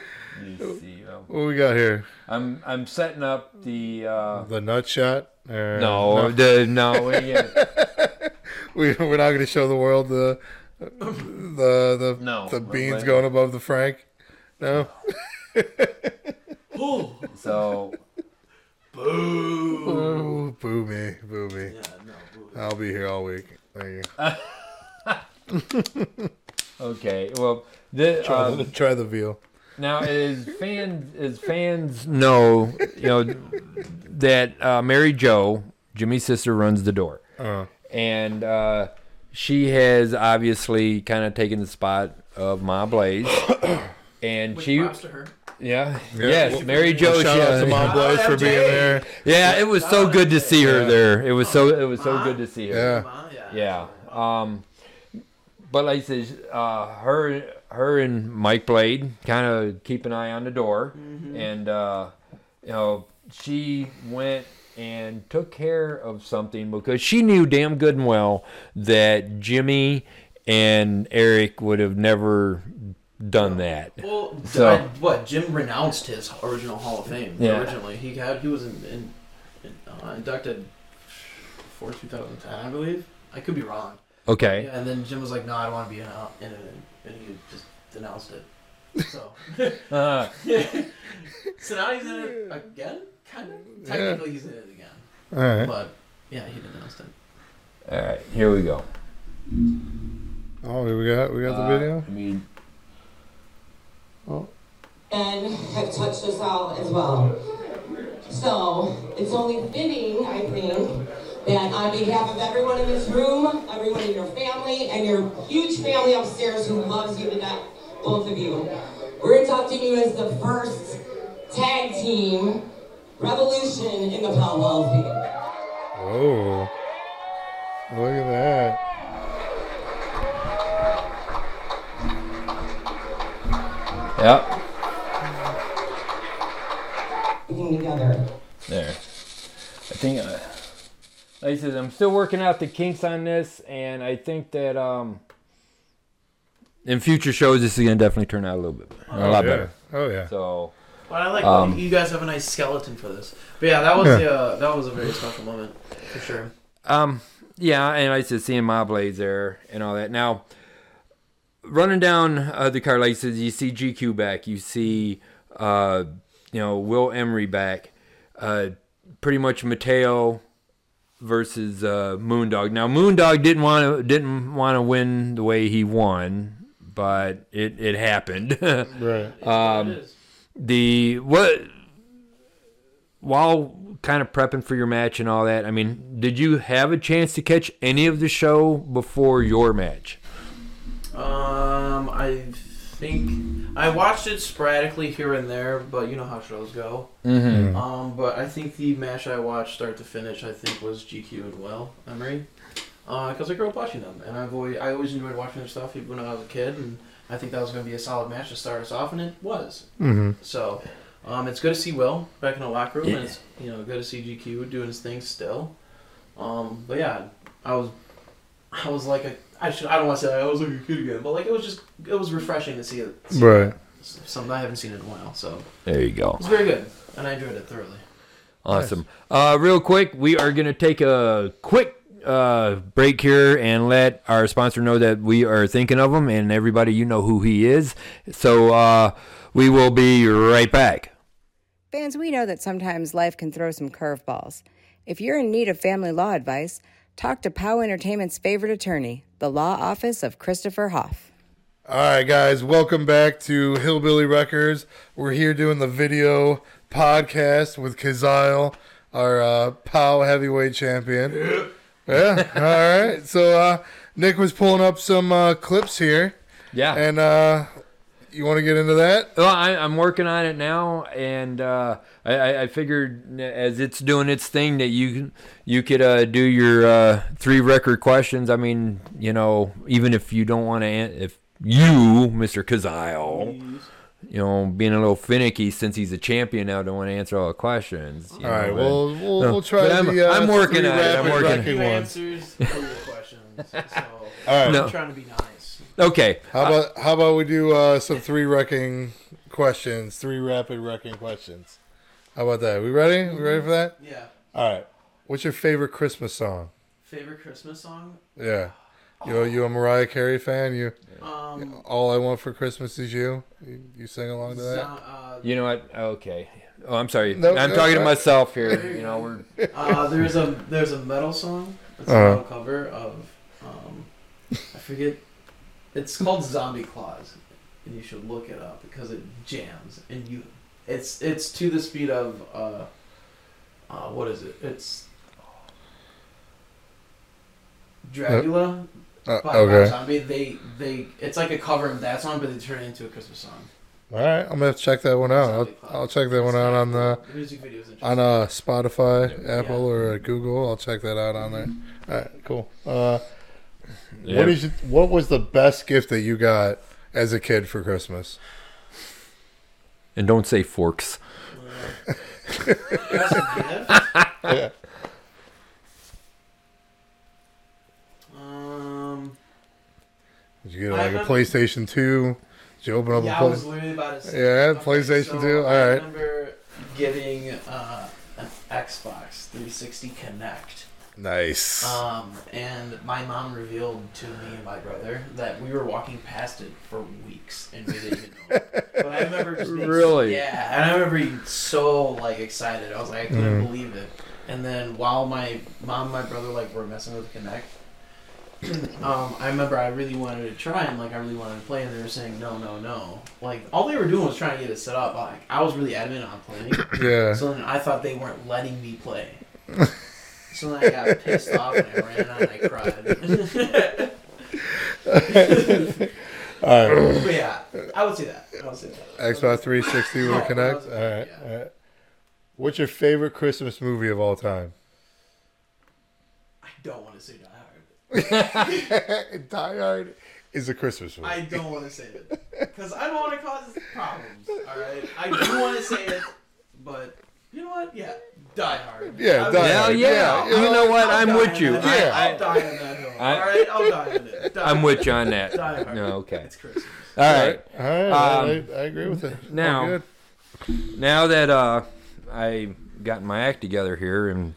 [0.43, 2.05] You see, um, What we got here?
[2.27, 5.29] I'm I'm setting up the uh, The nut shot?
[5.49, 8.35] Uh, no the no we get-
[8.79, 10.39] We, we're not going to show the world the
[10.79, 10.87] the
[11.99, 14.07] the, No, the beans but- going above the Frank.
[14.61, 14.87] No.
[17.35, 17.93] so
[18.93, 19.01] Boo.
[19.03, 21.73] Ooh, boo me, boo me.
[21.75, 22.49] Yeah, no, boo.
[22.59, 23.47] I'll be here all week.
[23.77, 24.05] Thank
[25.51, 26.29] you.
[26.81, 29.37] Okay, well, the, Try, um, the, try the veal.
[29.77, 33.35] Now, as fans, as fans know, you know
[34.05, 35.63] that uh, Mary Jo,
[35.95, 38.87] Jimmy's sister, runs the door, Uh, and uh,
[39.31, 43.27] she has obviously kind of taken the spot of Ma Blaze,
[44.23, 45.27] and Which she, props to her.
[45.59, 46.27] yeah, Yeah.
[46.27, 49.03] yes, Well, Mary Jo, Shout she, out to uh, Mom Blaze for being there.
[49.25, 51.25] yeah, it was so good to see her there.
[51.25, 53.03] It was so, it was so good to see her.
[53.33, 53.49] Yeah.
[53.53, 53.87] Yeah.
[54.11, 54.33] Yeah.
[54.41, 54.63] Um,
[55.71, 60.31] but like I said, uh, her, her and Mike Blade kind of keep an eye
[60.31, 60.93] on the door,
[61.35, 62.09] and uh,
[62.63, 64.47] you know she went
[64.79, 68.45] and took care of something because she knew damn good and well
[68.77, 70.05] that Jimmy
[70.47, 72.63] and Eric would have never
[73.29, 73.91] done that.
[74.01, 77.35] Well, So- I, what Jim renounced his original Hall of Fame.
[77.37, 77.59] Yeah.
[77.59, 79.13] Originally, he had he was in, in,
[79.65, 80.65] in, uh, inducted
[81.77, 83.05] for 2010, I believe.
[83.33, 83.97] I could be wrong.
[84.29, 84.63] Okay.
[84.63, 86.07] Yeah, and then Jim was like, "No, I don't want to be in,
[86.39, 86.73] in it,"
[87.05, 88.43] and he just denounced it.
[89.05, 89.33] So,
[89.91, 90.29] Uh,
[91.59, 93.01] so now he's in it again.
[93.33, 93.85] Kind of.
[93.87, 94.87] Technically, he's in it again,
[95.35, 95.67] All right.
[95.67, 95.89] but
[96.29, 97.05] yeah, he denounced it.
[97.91, 98.83] all right, here we go.
[100.63, 102.03] Oh, here we got we got the Uh, video.
[102.07, 102.45] I mean,
[104.29, 104.47] oh.
[105.11, 107.35] and have touched us all as well.
[108.29, 111.09] So it's only fitting, I think,
[111.47, 115.79] that on behalf of everyone in this room, everyone in your family, and your huge
[115.79, 117.61] family upstairs who loves you to death,
[118.03, 118.69] both of you,
[119.23, 120.99] we're inducting you as the first
[121.51, 122.61] tag team
[123.19, 125.05] revolution in the POWW Hall of Fame.
[126.01, 126.69] Oh,
[127.91, 128.89] look at that.
[134.19, 134.61] yep.
[137.49, 138.27] Working together.
[138.67, 138.89] There.
[138.89, 140.37] I think, uh,
[141.41, 144.77] like I said, I'm still working out the kinks on this, and I think that
[144.77, 145.19] um,
[146.85, 149.49] in future shows, this is gonna definitely turn out a little bit, a lot yeah.
[149.49, 149.69] better.
[149.93, 150.27] Oh yeah.
[150.27, 150.73] So,
[151.09, 153.33] But I like Um, you guys have a nice skeleton for this.
[153.59, 154.15] But yeah, that was Yeah.
[154.17, 155.73] the, uh, that was a very special moment
[156.11, 156.51] for sure.
[156.85, 157.21] um,
[157.57, 160.11] yeah, and like I said, seeing my blades there and all that.
[160.11, 160.43] Now,
[161.63, 165.19] running down uh, the car, like I said, you see GQ back, you see,
[165.57, 166.05] uh,
[166.51, 167.91] you know, Will Emery back,
[168.39, 168.69] uh,
[169.21, 170.41] pretty much Mateo
[171.19, 172.71] versus uh, Moondog.
[172.71, 177.79] Now, Moondog didn't want to didn't want to win the way he won, but it
[177.79, 178.57] it happened.
[178.61, 179.45] Right.
[179.45, 180.15] Um, it is.
[180.59, 181.63] The what
[183.21, 186.91] while kind of prepping for your match and all that i mean did you have
[186.93, 190.19] a chance to catch any of the show before your match
[191.13, 193.29] Um, I think
[193.75, 197.09] I watched it sporadically here and there, but you know how shows go.
[197.25, 197.75] mm-hmm.
[197.75, 201.31] Um, but I think the match I watched start to finish, I think was GQ
[201.43, 202.45] and Will Emery,
[203.05, 205.95] because I grew up watching them, and I've always I always enjoyed watching their stuff
[205.95, 206.97] even when I was a kid, and
[207.29, 209.21] I think that was going to be a solid match to start us off, and
[209.21, 209.85] it was.
[210.01, 210.31] Mm-hmm.
[210.41, 210.81] So,
[211.25, 213.83] um, it's good to see Will back in the locker room, and it's you know
[213.83, 215.75] good to see GQ doing his thing still.
[216.37, 217.27] Um, but yeah,
[217.63, 217.89] I was,
[218.71, 220.69] I was like a, I should I don't want to say like I was like
[220.71, 223.15] a kid again, but like it was just it was refreshing to see it.
[223.29, 223.73] see Right.
[224.01, 226.89] Something I haven't seen in a while, so there you go it was very good,
[227.17, 227.97] and I enjoyed it thoroughly.
[228.65, 233.89] awesome uh, real quick we are going to take a quick uh, break here and
[233.89, 237.41] let our sponsor know that we are thinking of him and everybody you know who
[237.41, 237.95] he is
[238.31, 239.11] so uh,
[239.53, 241.13] we will be right back
[241.91, 244.61] Fans, we know that sometimes life can throw some curveballs.
[245.07, 246.83] If you're in need of family law advice,
[247.15, 251.31] talk to POWW Entertainment's favorite attorney, the law office of Christopher Haaff.
[251.87, 254.85] All right, guys, welcome back to Hillbilly Wreckers.
[255.15, 258.75] We're here doing the video podcast with Kyzyle,
[259.11, 261.71] our uh, POWW heavyweight champion.
[262.09, 262.47] Yeah.
[262.55, 263.25] All right.
[263.25, 263.83] So uh,
[264.15, 266.35] Nick was pulling up some uh, clips here,
[266.73, 267.65] yeah and uh,
[268.31, 269.35] you want to get into that?
[269.37, 273.99] Well, I, I'm working on it now, and uh, I, I- I figured as it's
[273.99, 275.31] doing its thing that you
[275.65, 278.49] you could uh, do your uh, three record questions.
[278.49, 283.79] I mean, you know, even if you don't want to, if you, Mister Kyzyle,
[284.27, 287.37] you know, being a little finicky since he's a champion now, don't want to answer
[287.37, 288.35] all the questions.
[288.39, 288.69] you All right.
[288.69, 290.29] know, Well, we'll, No, we'll try but I'm- the.
[290.29, 292.17] Uh, I'm working three on it, I'm rapid working- wrecking Few ones.
[292.17, 293.35] answers for your questions.
[293.69, 293.83] So
[294.47, 294.71] All right.
[294.71, 294.83] No.
[294.85, 295.81] I'm trying to be nice.
[295.99, 296.39] okay.
[296.53, 299.11] How about how about we do uh, some three wrecking
[299.49, 301.77] questions, three rapid wrecking questions.
[302.37, 302.81] How about that?
[302.81, 303.29] We ready?
[303.35, 303.97] We ready for that?
[304.01, 304.25] Yeah.
[304.55, 304.87] All right.
[305.27, 306.69] What's your favorite Christmas song?
[307.03, 308.17] Favorite Christmas song?
[308.37, 308.71] Yeah.
[309.25, 310.73] You you a Mariah Carey fan?
[310.75, 313.43] You Um, all I want for Christmas is you.
[313.65, 314.85] You, you sing along to that?
[314.85, 315.89] uh, You know what?
[315.93, 316.47] Okay.
[316.87, 317.35] Oh, I'm sorry.
[317.35, 318.95] No, I'm no, talking to myself here.
[318.95, 321.77] You know, we're uh, there's a there's a metal song.
[321.99, 322.29] It's a Uh-huh.
[322.29, 323.13] metal cover of
[323.61, 324.05] um,
[324.51, 325.17] I forget.
[325.95, 327.33] It's called Zombie Claws.
[327.85, 330.43] and you should look it up because it jams and you
[330.87, 332.85] it's it's to the speed of uh
[333.89, 335.07] uh what is it it's
[338.13, 338.87] Dracula
[339.29, 339.89] Uh, by Rob okay.
[339.89, 340.17] Zombie.
[340.19, 343.09] They they it's like a cover of that song, but they turn it into a
[343.09, 343.69] Christmas song.
[344.11, 345.49] All right, I'm gonna check that one out.
[345.51, 345.69] I'll,
[346.01, 349.85] I'll check that one out on the The music video is on uh Spotify, Apple,
[349.85, 350.67] or uh, Google.
[350.67, 351.67] I'll check that out on there.
[352.09, 352.69] All right, cool.
[352.87, 353.19] Uh,
[354.23, 354.39] Yeah.
[354.39, 356.79] What is it, what was the best gift that you got
[357.13, 358.39] as a kid for Christmas?
[360.15, 361.19] And don't say forks.
[362.07, 363.91] Best gift?
[364.43, 364.69] Yeah.
[370.63, 372.35] Did you get I like a PlayStation Two?
[372.79, 374.39] Did you open up yeah, a I was literally about to say.
[374.39, 375.97] Yeah, okay, PlayStation so 2, I alright.
[376.03, 376.53] remember
[376.97, 380.85] getting uh, an Xbox 360 Kinect.
[381.17, 381.83] Nice.
[381.83, 386.61] Um, and my mom revealed to me and my brother that we were walking past
[386.61, 388.55] it for weeks and we didn't even know.
[388.55, 388.89] it.
[388.95, 390.33] but I remember just being Really?
[390.33, 392.93] yeah, and I remember being so like excited.
[392.93, 393.65] I was like, I couldn't Mhm.
[393.65, 394.09] believe it.
[394.47, 397.63] And then while my mom and my brother like were messing with Kinect,
[399.03, 401.83] um, I remember I really wanted to try and like I really wanted to play,
[401.83, 403.21] and they were saying no, no, no.
[403.41, 405.15] Like all they were doing was trying to get it set up.
[405.15, 406.73] Like I was really adamant on playing.
[407.01, 407.33] yeah.
[407.33, 409.29] So then I thought they weren't letting me play.
[410.51, 414.11] So then I got pissed off and I ran out and I cried.
[416.61, 417.23] All right.
[417.23, 417.59] but yeah,
[417.95, 418.47] I would say that.
[418.61, 419.17] I would say that.
[419.19, 420.83] Xbox 360 with Oh, a Kinect.
[420.85, 421.27] All right.
[421.27, 421.49] yeah.
[421.51, 421.71] All right.
[422.57, 424.73] What's your favorite Christmas movie of all time?
[426.63, 427.48] I don't want to say Hard.
[428.13, 430.15] Die Hard
[430.53, 431.29] is a Christmas movie.
[431.29, 434.49] I don't want to say it because I don't want to cause problems.
[434.49, 436.23] All right, I do want to say it,
[436.83, 437.15] but
[437.51, 437.95] you know what?
[437.95, 438.13] Yeah,
[438.55, 439.19] Die Hard.
[439.19, 439.97] Yeah, I'll- Die Hell Hard.
[439.99, 440.47] yeah.
[440.49, 441.07] Yeah, You know what?
[441.07, 441.71] I'll I'm die with on you.
[441.73, 442.13] that I- hill.
[442.13, 443.11] I- I'll die on that hill.
[443.19, 444.53] I- All right, I'll die on it.
[444.55, 445.53] Die I'm with you on that.
[445.53, 445.95] Die Hard.
[445.95, 446.37] No, okay.
[446.45, 446.83] It's Christmas.
[447.17, 447.59] All right.
[447.77, 448.11] All right.
[448.11, 449.33] Um, I, I agree with it.
[449.49, 450.03] All now- good.
[450.97, 451.83] Now that uh,
[452.31, 452.69] I
[453.03, 454.55] got my act together here and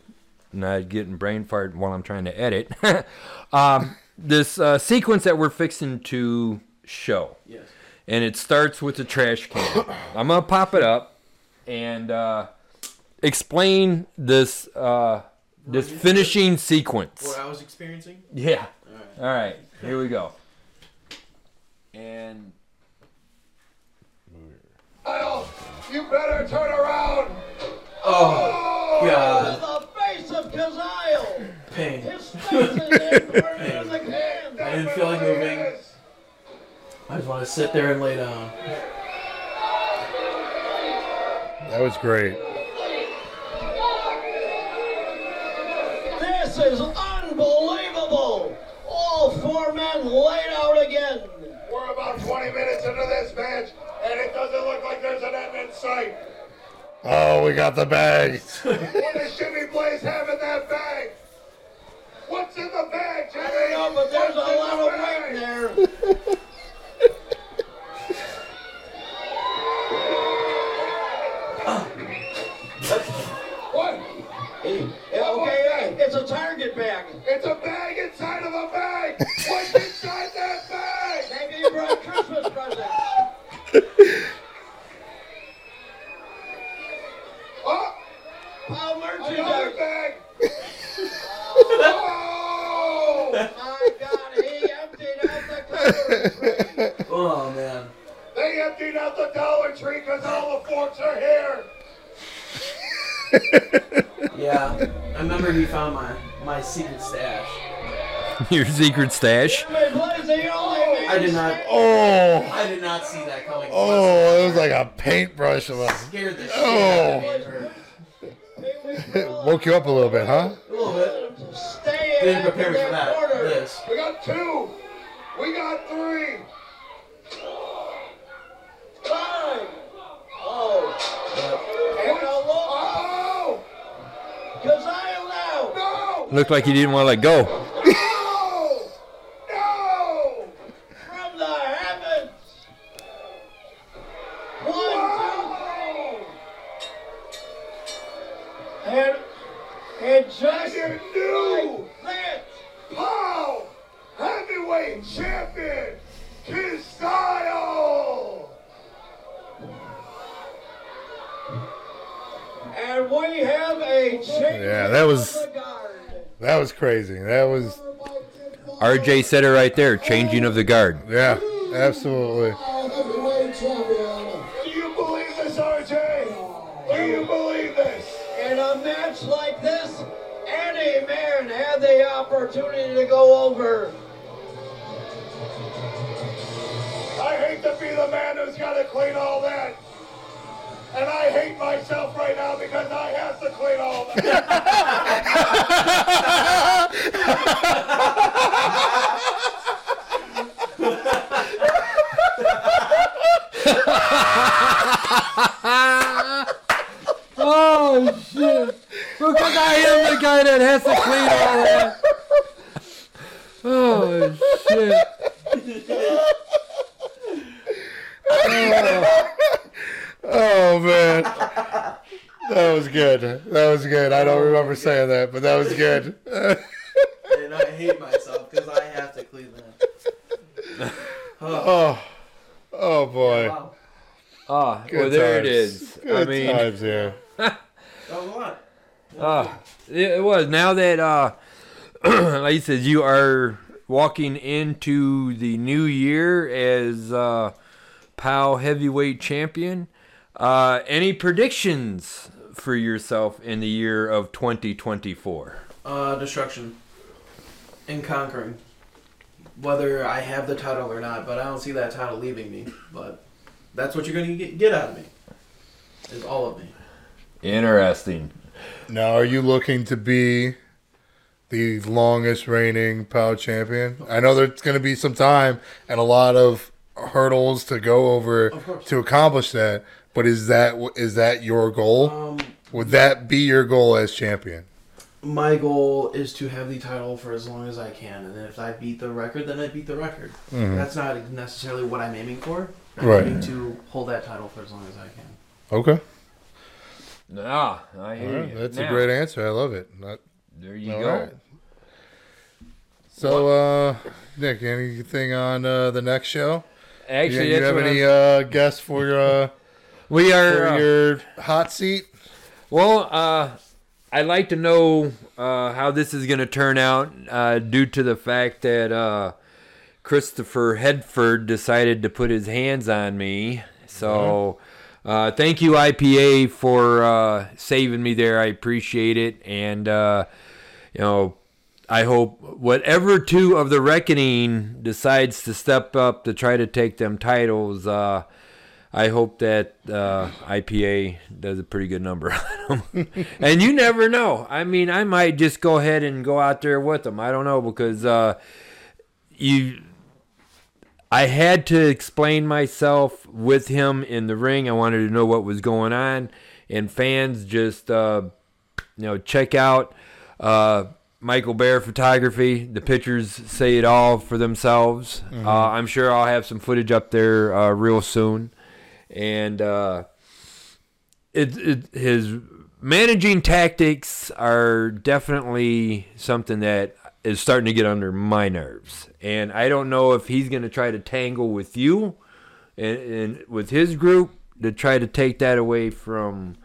[0.52, 2.70] not getting brain fart while I'm trying to edit,
[3.52, 7.62] um, this uh, sequence that we're fixing to show, Yes.
[8.06, 9.84] and it starts with the trash can.
[10.14, 11.18] I'm gonna pop it up
[11.66, 12.46] and uh,
[13.22, 15.22] explain this uh,
[15.66, 17.22] this finishing sequence.
[17.22, 18.22] What I was experiencing.
[18.34, 18.66] Yeah.
[18.86, 19.06] All right.
[19.20, 19.56] All right.
[19.80, 20.32] Here we go.
[21.94, 22.52] And
[25.04, 25.48] Kyle,
[25.92, 27.30] you better turn around.
[28.04, 31.48] Oh God, The face of Kyzyle!
[31.70, 32.02] pain.
[32.02, 32.90] His face is in
[33.88, 34.60] the can!
[34.60, 35.74] I didn't feel like moving.
[37.08, 38.50] I just want to sit there and lay down.
[41.70, 42.36] That was great.
[46.20, 48.56] This is unbelievable!
[48.86, 51.22] All four men laid out again!
[51.72, 53.70] We're about 20 minutes into this match,
[54.04, 56.14] and it doesn't look like there's an end in sight.
[57.04, 58.40] Oh, we got the bag.
[58.62, 61.11] What Jimmy Blaze have in that bag?
[108.56, 109.64] your secret stash.
[109.64, 111.60] Jimmy Blaze, the only man I did not.
[111.68, 113.68] Oh, I did not see that coming.
[113.72, 115.88] oh, it was like a paintbrush of a.
[115.94, 117.20] scared the oh.
[117.20, 117.30] shit Oh.
[117.30, 119.24] out of me.
[119.46, 120.54] Woke you up a little bit, huh?
[120.68, 121.56] A little bit.
[121.56, 123.14] Stay Didn't in prepare for that that.
[123.16, 123.42] corner.
[123.44, 123.80] This.
[123.88, 124.70] We got two.
[125.40, 126.36] We got three.
[129.04, 129.68] Five.
[130.44, 130.96] Oh.
[131.34, 132.46] But And a look.
[132.48, 133.64] Oh!
[134.62, 135.72] Kyzyle now.
[135.74, 136.28] No!
[136.36, 137.61] Looked like he didn't want to let go.
[166.82, 167.14] crazy.
[167.14, 167.80] That was
[168.80, 169.96] RJ said it right there.
[169.96, 170.98] Changing of the guard.
[171.08, 171.38] Yeah,
[171.72, 172.50] absolutely.
[172.50, 172.88] Do
[174.68, 176.26] you believe this, RJ?
[176.90, 178.18] Do you believe this?
[178.40, 180.02] In a match like this,
[180.44, 183.92] any man had the opportunity to go over.
[187.22, 189.76] I hate to be the man who's got to clean all that.
[190.94, 195.22] And I hate myself right now because I have to clean all that.
[207.38, 208.76] Oh shit!
[209.18, 211.96] Because I am the guy that has to clean all that.
[213.64, 214.34] Oh
[214.68, 215.08] shit!
[218.34, 219.31] Oh
[220.32, 223.20] man, that was good.
[223.20, 224.12] That was good.
[224.12, 226.16] I don't remember saying that, but that was good.
[226.26, 230.92] And I hate myself because I have to clean that.
[231.44, 232.00] Oh,
[232.72, 233.48] oh boy.
[233.48, 233.74] Wow.
[234.48, 235.48] Ah, Good well there it times.
[235.56, 235.98] is.
[236.04, 237.14] I Good mean, times here.
[237.36, 237.58] That
[238.10, 238.62] was a lot.
[239.18, 239.58] Ah,
[239.90, 240.46] it it was.
[240.46, 241.32] Now that, uh,
[242.04, 243.58] like you said, you are
[243.88, 247.52] walking into the new year as uh,
[248.16, 249.88] POWW heavyweight champion.
[250.36, 255.56] Uh, any predictions for yourself in the year of 2024?
[255.84, 256.76] Uh, destruction
[257.88, 258.56] and conquering.
[259.60, 262.66] Whether I have the title or not, but I don't see that title leaving me.
[262.92, 263.24] But
[263.74, 265.04] that's what you're gonna get, get out of me.
[266.10, 266.68] Is all of me.
[267.42, 268.30] Interesting.
[268.88, 270.54] Now, are you looking to be
[271.48, 273.96] the longest reigning POWW champion?
[274.08, 278.12] I know there's going to be some time and a lot of hurdles to go
[278.12, 278.50] over
[278.86, 279.84] to accomplish that.
[280.14, 282.10] But is that is that your goal?
[282.10, 282.38] Um,
[282.72, 284.64] Would that be your goal as champion?
[285.24, 288.44] my goal is to have the title for as long as I can, and then
[288.46, 290.32] if I beat the record, then I beat the record.
[290.50, 292.70] That's not necessarily what I'm aiming for.
[292.98, 293.22] I'm Right.
[293.26, 295.24] aiming to hold that title for as long as I can.
[295.78, 296.00] Okay,
[297.38, 298.48] Ah, I hear All right.
[298.50, 298.58] you.
[298.58, 299.46] that's Now, a great answer.
[299.46, 299.88] I love it.
[299.98, 300.18] Not-
[300.60, 301.08] There you go.
[301.08, 301.30] right.
[303.16, 303.94] So, uh,
[304.36, 306.64] Nick, anything on uh, the next show?
[307.08, 309.48] Actually, you, you have any uh, guests for your uh,
[310.12, 312.04] we are uh, your hot seat?
[312.70, 313.56] Well, uh,
[314.12, 318.02] I'd like to know uh, how this is going to turn out uh, due to
[318.02, 319.32] the fact that uh,
[320.02, 323.62] Christopher Hedford decided to put his hands on me.
[323.86, 324.58] So
[325.04, 328.38] uh, thank you, IPA, for uh, saving me there.
[328.38, 329.40] I appreciate it.
[329.44, 330.26] And, uh,
[330.92, 331.36] you know,
[331.88, 336.98] I hope whatever two of the Reckoning decides to step up to try to take
[336.98, 338.24] them titles, uh,
[338.92, 342.32] I hope that uh, IPA does a pretty good number
[342.68, 343.08] on them.
[343.40, 344.46] and you never know.
[344.50, 347.18] I mean, I might just go ahead and go out there with them.
[347.18, 348.38] I don't know because uh,
[349.30, 349.82] you.
[351.10, 354.66] I had to explain myself with him in the ring.
[354.68, 356.30] I wanted to know what was going on,
[356.70, 358.22] and fans just uh,
[358.96, 359.94] you know check out
[360.40, 360.84] uh,
[361.20, 362.64] Michael Bear photography.
[362.64, 365.22] The pictures say it all for themselves.
[365.32, 368.50] Uh, I'm sure I'll have some footage up there uh, real soon,
[369.12, 370.04] and uh,
[371.32, 372.34] it, it his
[372.80, 379.08] managing tactics are definitely something that is starting to get under my nerves.
[379.20, 382.16] And I don't know if he's going to try to tangle with you
[382.76, 386.56] and, and with his group to try to take that away from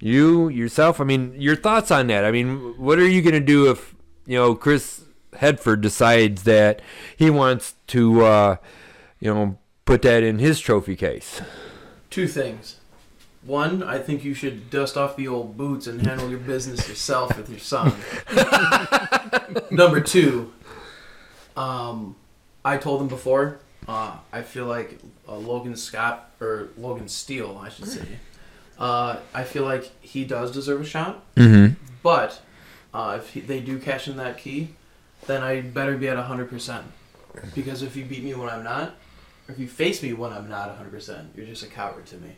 [0.00, 1.00] you yourself.
[1.00, 2.24] I mean, your thoughts on that?
[2.24, 3.94] I mean, what are you going to do if
[4.26, 6.82] you know Chris Hedford decides that
[7.16, 8.56] he wants to, uh,
[9.20, 11.40] you know, put that in his trophy case?
[12.12, 12.76] Two things.
[13.44, 17.36] One, I think you should dust off the old boots and handle your business yourself
[17.36, 17.92] with your son.
[19.70, 20.52] Number two,
[21.56, 22.14] um,
[22.64, 23.58] I told him before.
[23.88, 24.98] Uh, I feel like
[25.28, 28.06] uh, Logan Scott or Logan Steele, I should say.
[28.78, 31.74] Uh, I feel like he does deserve a shot, Mm-hmm.
[32.02, 32.40] but
[32.94, 34.68] uh, if he, they do cash in that key,
[35.26, 36.84] then I better be at hundred percent.
[37.54, 38.94] Because if you beat me when I'm not, or
[39.48, 42.36] if you face me when I'm not hundred percent, you're just a coward to me.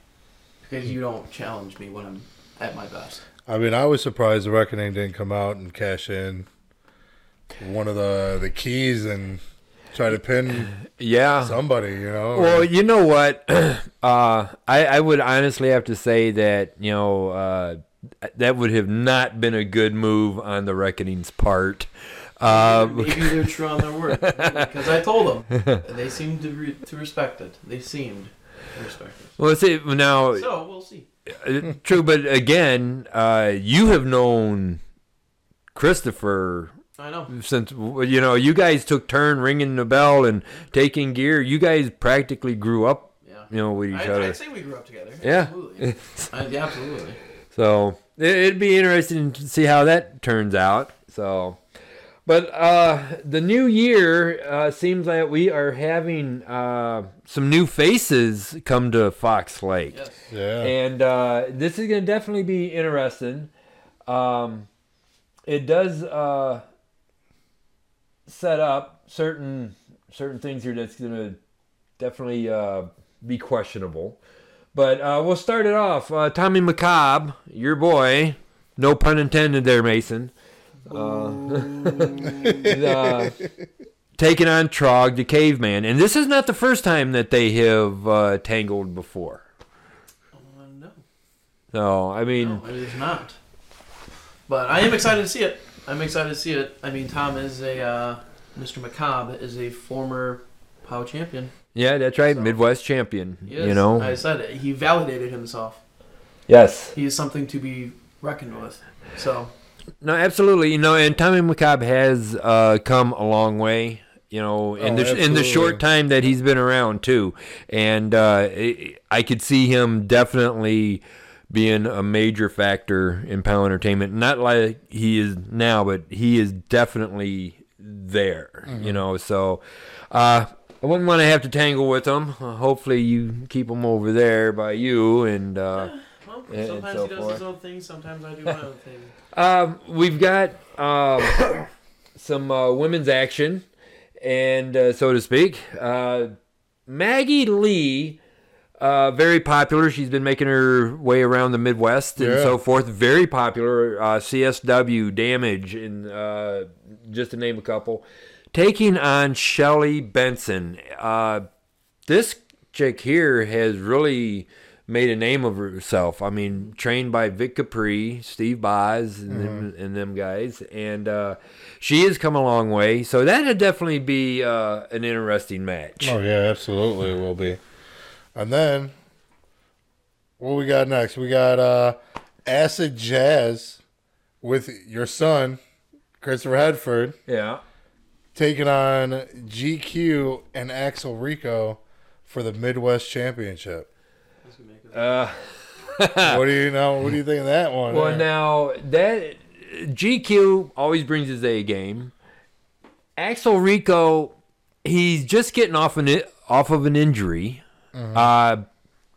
[0.62, 2.22] Because you don't challenge me when I'm
[2.60, 3.20] at my best.
[3.46, 6.46] I mean, I was surprised the Reckoning didn't come out and cash in
[7.60, 9.38] one of the the keys and
[9.94, 11.44] try to pin Yeah.
[11.44, 11.92] somebody.
[11.92, 12.38] You know.
[12.40, 13.44] Well, you know what?
[14.02, 17.76] uh, I I would honestly have to say that you know uh,
[18.36, 21.86] that would have not been a good move on the Reckoning's part.
[22.44, 24.20] Uh, Maybe they're true on their word.
[24.20, 25.82] Because I told them.
[25.96, 27.56] They seemed to, re- to respect it.
[27.66, 28.28] They seemed
[28.78, 29.26] to respect it.
[29.38, 31.06] well, see now, So, we'll see.
[31.46, 34.80] uh, true, but again, uh, you have known
[35.74, 37.26] Christopher I know.
[37.42, 40.42] since you know you guys took turn ringing the bell and
[40.72, 41.40] taking gear.
[41.40, 43.44] You guys practically grew up, Yeah.
[43.50, 44.22] you know, with each I, other.
[44.24, 45.12] I'd say we grew up together.
[45.22, 45.40] Yeah.
[45.48, 45.94] Absolutely.
[46.32, 47.14] I, yeah, absolutely.
[47.50, 50.90] So it'd be interesting to see how that turns out.
[51.08, 51.58] So,
[52.26, 58.56] but uh, the new year uh, seems like we are having uh, some new faces
[58.64, 59.94] come to Fox Lake.
[59.96, 60.10] Yes.
[60.32, 60.62] Yeah.
[60.62, 63.50] And uh, this is going to definitely be interesting.
[64.06, 64.68] Um,
[65.46, 66.62] it does uh,
[68.26, 69.76] set up certain
[70.10, 71.34] certain things here that's going to
[71.98, 72.84] definitely uh,
[73.26, 74.20] be questionable.
[74.74, 76.10] But uh, we'll start it off.
[76.10, 78.36] Uh, Tommy McCobb, your boy,
[78.76, 80.30] no pun intended there, Mason.
[80.90, 81.30] Uh,
[84.16, 85.84] taking on Trog, the caveman.
[85.84, 89.42] And this is not the first time that they have uh, tangled before.
[90.32, 90.36] Uh,
[90.78, 90.90] no,
[91.72, 93.34] So, I mean, no, it is not.
[94.48, 95.60] But I am excited to see it.
[95.86, 96.78] I'm excited to see it.
[96.82, 98.20] I mean, Tom is a uh,
[98.58, 98.78] Mr.
[98.78, 100.42] McCobb is a former
[100.86, 101.50] POWW champion.
[101.74, 102.36] yeah, that's right.
[102.36, 103.38] So- Midwest champion.
[103.46, 103.66] He is.
[103.68, 104.00] You know?
[104.00, 104.56] I said it.
[104.58, 105.80] He validated himself.
[106.46, 106.92] yes.
[106.94, 108.82] He is something to be reckoned with.
[109.16, 109.48] So
[110.00, 110.72] No, absolutely.
[110.72, 114.00] You know, and Tommy McCobb has uh, come a long way.
[114.30, 117.34] You know, in Oh, the in the short time that he's been around too,
[117.68, 121.02] and uh, I I could see him definitely
[121.52, 124.12] being a major factor in POWW Entertainment.
[124.12, 128.64] Not like he is now, but he is definitely there.
[128.66, 128.82] Mm-hmm.
[128.82, 129.60] You know, so
[130.10, 130.46] uh,
[130.82, 132.30] I wouldn't want to have to tangle with him.
[132.40, 135.96] Uh, hopefully, you keep him over there by you, and uh,
[136.48, 137.32] well, And sometimes so he does forth.
[137.34, 137.80] his own thing.
[137.80, 139.00] Sometimes I do my own thing.
[139.36, 141.66] Um, we've got um,
[142.16, 143.64] some uh, women's action,
[144.22, 145.58] and uh, so to speak.
[145.80, 146.28] Uh,
[146.86, 148.20] Maggie Lee,
[148.80, 149.90] uh, very popular.
[149.90, 152.42] She's been making her way around the Midwest and Yeah.
[152.44, 152.86] so forth.
[152.86, 154.00] Very popular.
[154.00, 156.64] Uh, CSW, Damage, and uh,
[157.10, 158.04] just to name a couple.
[158.52, 160.78] Taking on Shelly Benson.
[160.96, 161.40] Uh,
[162.06, 162.36] this
[162.72, 164.46] chick here has really
[164.86, 166.20] made a name of herself.
[166.20, 171.36] I mean, trained by Vic Capri, Steve Boz, and, them, and them guys, and uh,
[171.80, 173.02] she has come a long way.
[173.02, 176.08] So that'd definitely be uh, an interesting match.
[176.08, 177.56] Oh yeah, absolutely it will be.
[178.34, 178.90] And then
[180.38, 181.16] what we got next?
[181.16, 181.94] We got uh
[182.46, 183.80] Acid Jazz
[184.42, 185.58] with your son,
[186.20, 187.60] Christopher Hedford, Yeah.
[188.34, 189.12] taking on
[189.46, 191.78] GQ and Axel Rico
[192.22, 193.93] for the Midwest Championship.
[194.94, 195.30] Uh,
[195.98, 197.00] what do you know?
[197.00, 197.94] What do you think of that one?
[197.94, 198.16] well, there?
[198.16, 199.36] now that
[199.72, 202.12] GQ always brings his A game.
[203.16, 204.32] Axel Rico,
[204.84, 207.62] he's just getting off an off of an injury.
[207.94, 208.56] Uh,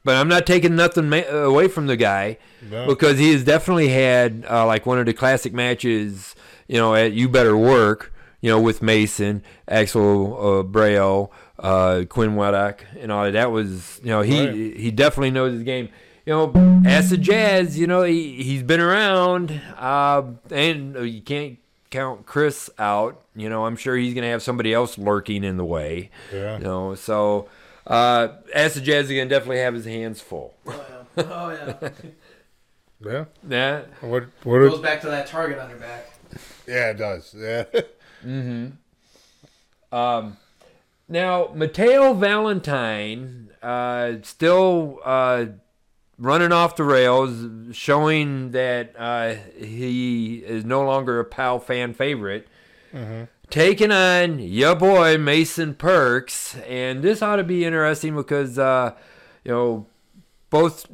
[0.04, 2.38] but I'm not taking nothing ma- away from the guy
[2.70, 2.86] No.
[2.86, 6.36] because he has definitely had uh, like one of the classic matches,
[6.68, 11.30] you know, at You Better Work, you know, with Mason, Axel uh, Breo,
[11.60, 13.32] uh, Quinn Weddock, and all that.
[13.32, 14.56] That was, you know, he Right.
[14.78, 15.90] he definitely knows his game.
[16.26, 21.58] You know, Acid Jazz, you know, he he's been around, uh, and you can't
[21.90, 23.22] count Chris out.
[23.36, 26.10] You know, I'm sure he's gonna have somebody else lurking in the way.
[26.34, 26.58] Yeah.
[26.58, 27.48] You know, so
[27.88, 30.54] uh, Acid Jazz is gonna definitely have his hands full.
[30.66, 30.74] Oh
[31.18, 31.24] yeah.
[31.24, 31.50] Oh
[31.82, 31.90] yeah.
[33.00, 33.26] yeah.
[33.48, 33.82] Yeah.
[34.02, 34.24] What?
[34.44, 34.60] What?
[34.60, 36.08] Goes Are, back to that target on your back.
[36.68, 37.34] yeah, it does.
[37.36, 37.64] Yeah.
[39.92, 40.38] Um,
[41.08, 45.46] now Mateo Valentine uh, still uh,
[46.18, 52.48] running off the rails, showing that uh, he is no longer a POWW fan favorite.
[53.50, 58.94] Taking on your boy Mason Perks, and this ought to be interesting because uh,
[59.46, 59.86] you know
[60.50, 60.86] both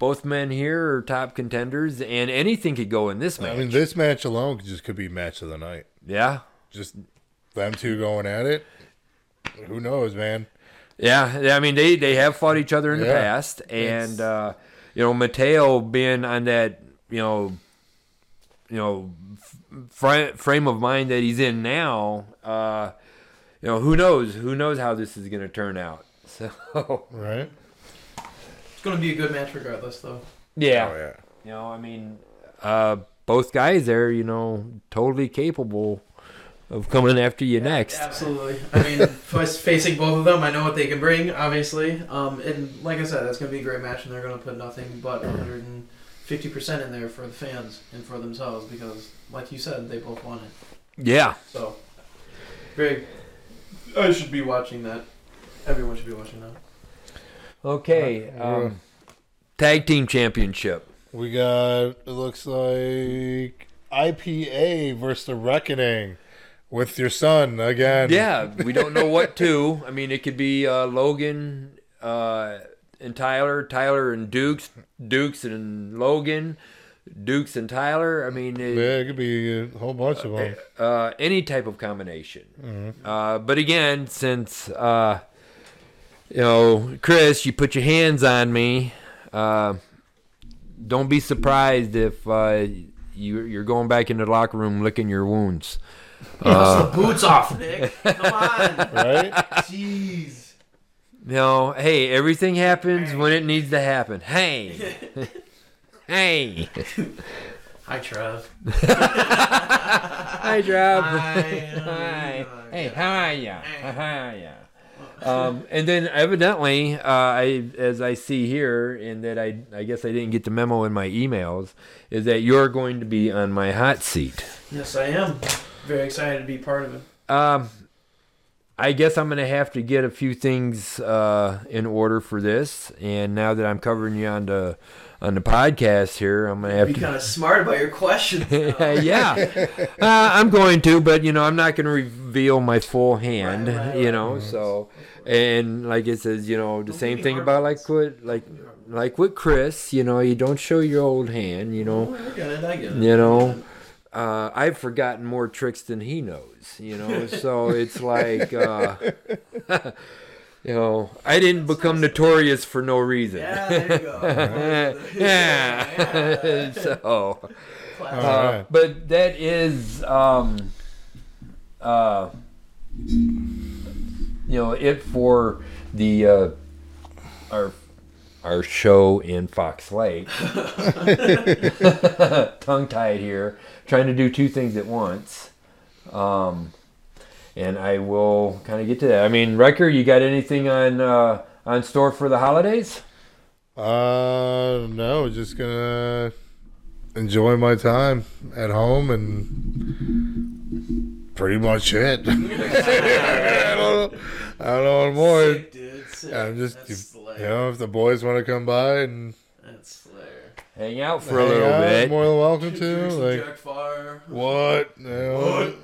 [0.00, 3.52] both men here are top contenders, and anything could go in this match.
[3.52, 5.84] I mean, this match alone could- just could be match of the night.
[6.04, 6.40] yeah,
[6.72, 6.94] Just
[7.54, 8.64] them two going at it.
[9.66, 10.46] Who knows, man?
[10.98, 14.54] Yeah, yeah, I mean they they have fought each other in the past, and uh,
[14.94, 17.52] you know Mateo being on that you know
[18.70, 19.10] you know
[19.90, 22.92] fr- frame of mind that he's in now, uh,
[23.60, 26.04] you know who knows who knows how this is going to turn out.
[26.26, 26.50] So
[27.10, 27.50] Right?
[28.16, 30.20] It's gonna be a good match regardless, though.
[30.56, 31.12] yeah, Oh yeah.
[31.44, 32.18] you know I mean
[32.62, 32.96] uh,
[33.26, 36.00] both guys there, you know, totally capable
[36.72, 38.00] of coming after you next.
[38.00, 38.58] Absolutely.
[38.72, 41.30] I mean, f- facing both of them, I know what they can bring.
[41.30, 44.38] Obviously, um, and like I said, that's gonna be a great match, and they're gonna
[44.38, 49.52] put nothing but 150 percent in there for the fans and for themselves because, like
[49.52, 50.50] you said, they both want it.
[50.96, 51.76] Yeah, So,
[52.76, 53.06] very.
[53.96, 55.04] I should be watching that.
[55.66, 57.20] Everyone should be watching that.
[57.64, 58.30] okay.
[58.38, 58.80] Um,
[59.58, 60.88] tag team championship.
[61.12, 66.16] We got it looks like IPA versus the Reckoning
[66.72, 68.10] with your son again.
[68.10, 69.82] Yeah, we don't know what to.
[69.86, 72.58] I mean, it could be uh, Logan uh,
[72.98, 74.70] and Tyler, Tyler and Dukes,
[75.06, 76.56] Dukes and Logan.
[77.24, 78.24] Dukes and Tyler.
[78.26, 80.54] I mean, it- Yeah, it could be a whole bunch of them.
[80.78, 82.94] uh, any type of combination.
[83.04, 85.18] Uh, but again, since uh,
[86.30, 88.92] you know, Chris, you put your hands on me.
[89.32, 89.74] Uh,
[90.86, 92.66] don't be surprised if uh,
[93.14, 95.78] you, you're going back into the locker room licking your wounds.
[96.42, 97.94] Dust the boots off, Nick.
[98.02, 98.76] Come on.
[98.92, 99.32] Right?
[99.66, 100.52] Jeez.
[101.26, 104.20] You know, hey, everything happens when it needs to happen.
[104.20, 104.96] Hey,
[106.08, 106.68] hey,
[107.92, 108.48] Hi, Trev.
[108.72, 111.04] hi, Rob.
[111.04, 111.42] Hi.
[111.84, 112.46] Hi.
[112.70, 113.60] Hey, how are ya?
[113.60, 114.50] How are ya?
[115.20, 120.04] Um, and then evidently, uh, I, as I see here, and that I, I guess
[120.04, 121.74] I didn't get the memo in my emails,
[122.10, 124.44] is that you're going to be on my hot seat.
[124.70, 125.38] Yes, I am.
[125.86, 127.02] Very excited to be part of it.
[127.30, 127.68] Um,
[128.78, 132.40] I guess I'm going to have to get a few things uh, in order for
[132.40, 132.90] this.
[133.00, 134.78] And now that I'm covering you on the
[135.20, 137.78] on the podcast here, I'm going to have Be to be kind of smart about
[137.78, 138.50] your questions.
[138.50, 143.18] yeah, uh, I'm going to, but you know, I'm not going to reveal my full
[143.18, 143.68] hand.
[143.68, 144.88] Right, right, you know, so
[145.24, 148.42] and like it says, you know, the Don't same thing about like with like
[148.88, 149.92] like with Chris.
[149.92, 151.76] You know, you don't show your old hand.
[151.76, 152.64] You know, I get it.
[152.64, 153.02] I get it.
[153.02, 153.62] you know.
[154.12, 157.26] Uh, I've forgotten more tricks than he knows, you know.
[157.26, 158.96] So it's like, uh,
[160.64, 163.40] you know, I didn't become notorious for no reason.
[163.40, 165.00] Yeah, there you go.
[165.16, 166.72] yeah.
[166.72, 167.50] so,
[168.00, 168.66] uh, Alright.
[168.70, 170.72] but that is, um,
[171.80, 172.28] uh,
[173.06, 176.48] you know, it for the uh,
[177.50, 177.72] our
[178.44, 180.28] our show in Fox Lake.
[182.60, 185.50] Tongue tied here, trying to do two things at once.
[186.12, 186.72] Um,
[187.54, 189.24] and I will kind of get to that.
[189.24, 193.02] I mean, Riker, you got anything on uh, on store for the holidays?
[193.76, 196.32] Uh, no, just gonna
[197.14, 198.24] enjoy my time
[198.56, 202.26] at home and pretty much it.
[202.28, 202.34] I
[203.76, 204.14] don't,
[204.60, 205.54] I don't know what more.
[206.22, 206.38] Sick, dude.
[206.38, 207.48] I'm just, That's you Slayer.
[207.48, 210.52] know, if the boys want to come by and That's Slayer.
[210.76, 212.10] Hang out for a little out, bit.
[212.10, 213.10] more than welcome to.
[213.10, 214.22] some Like, Jack Fire.
[214.28, 214.92] what?
[214.98, 215.74] You know,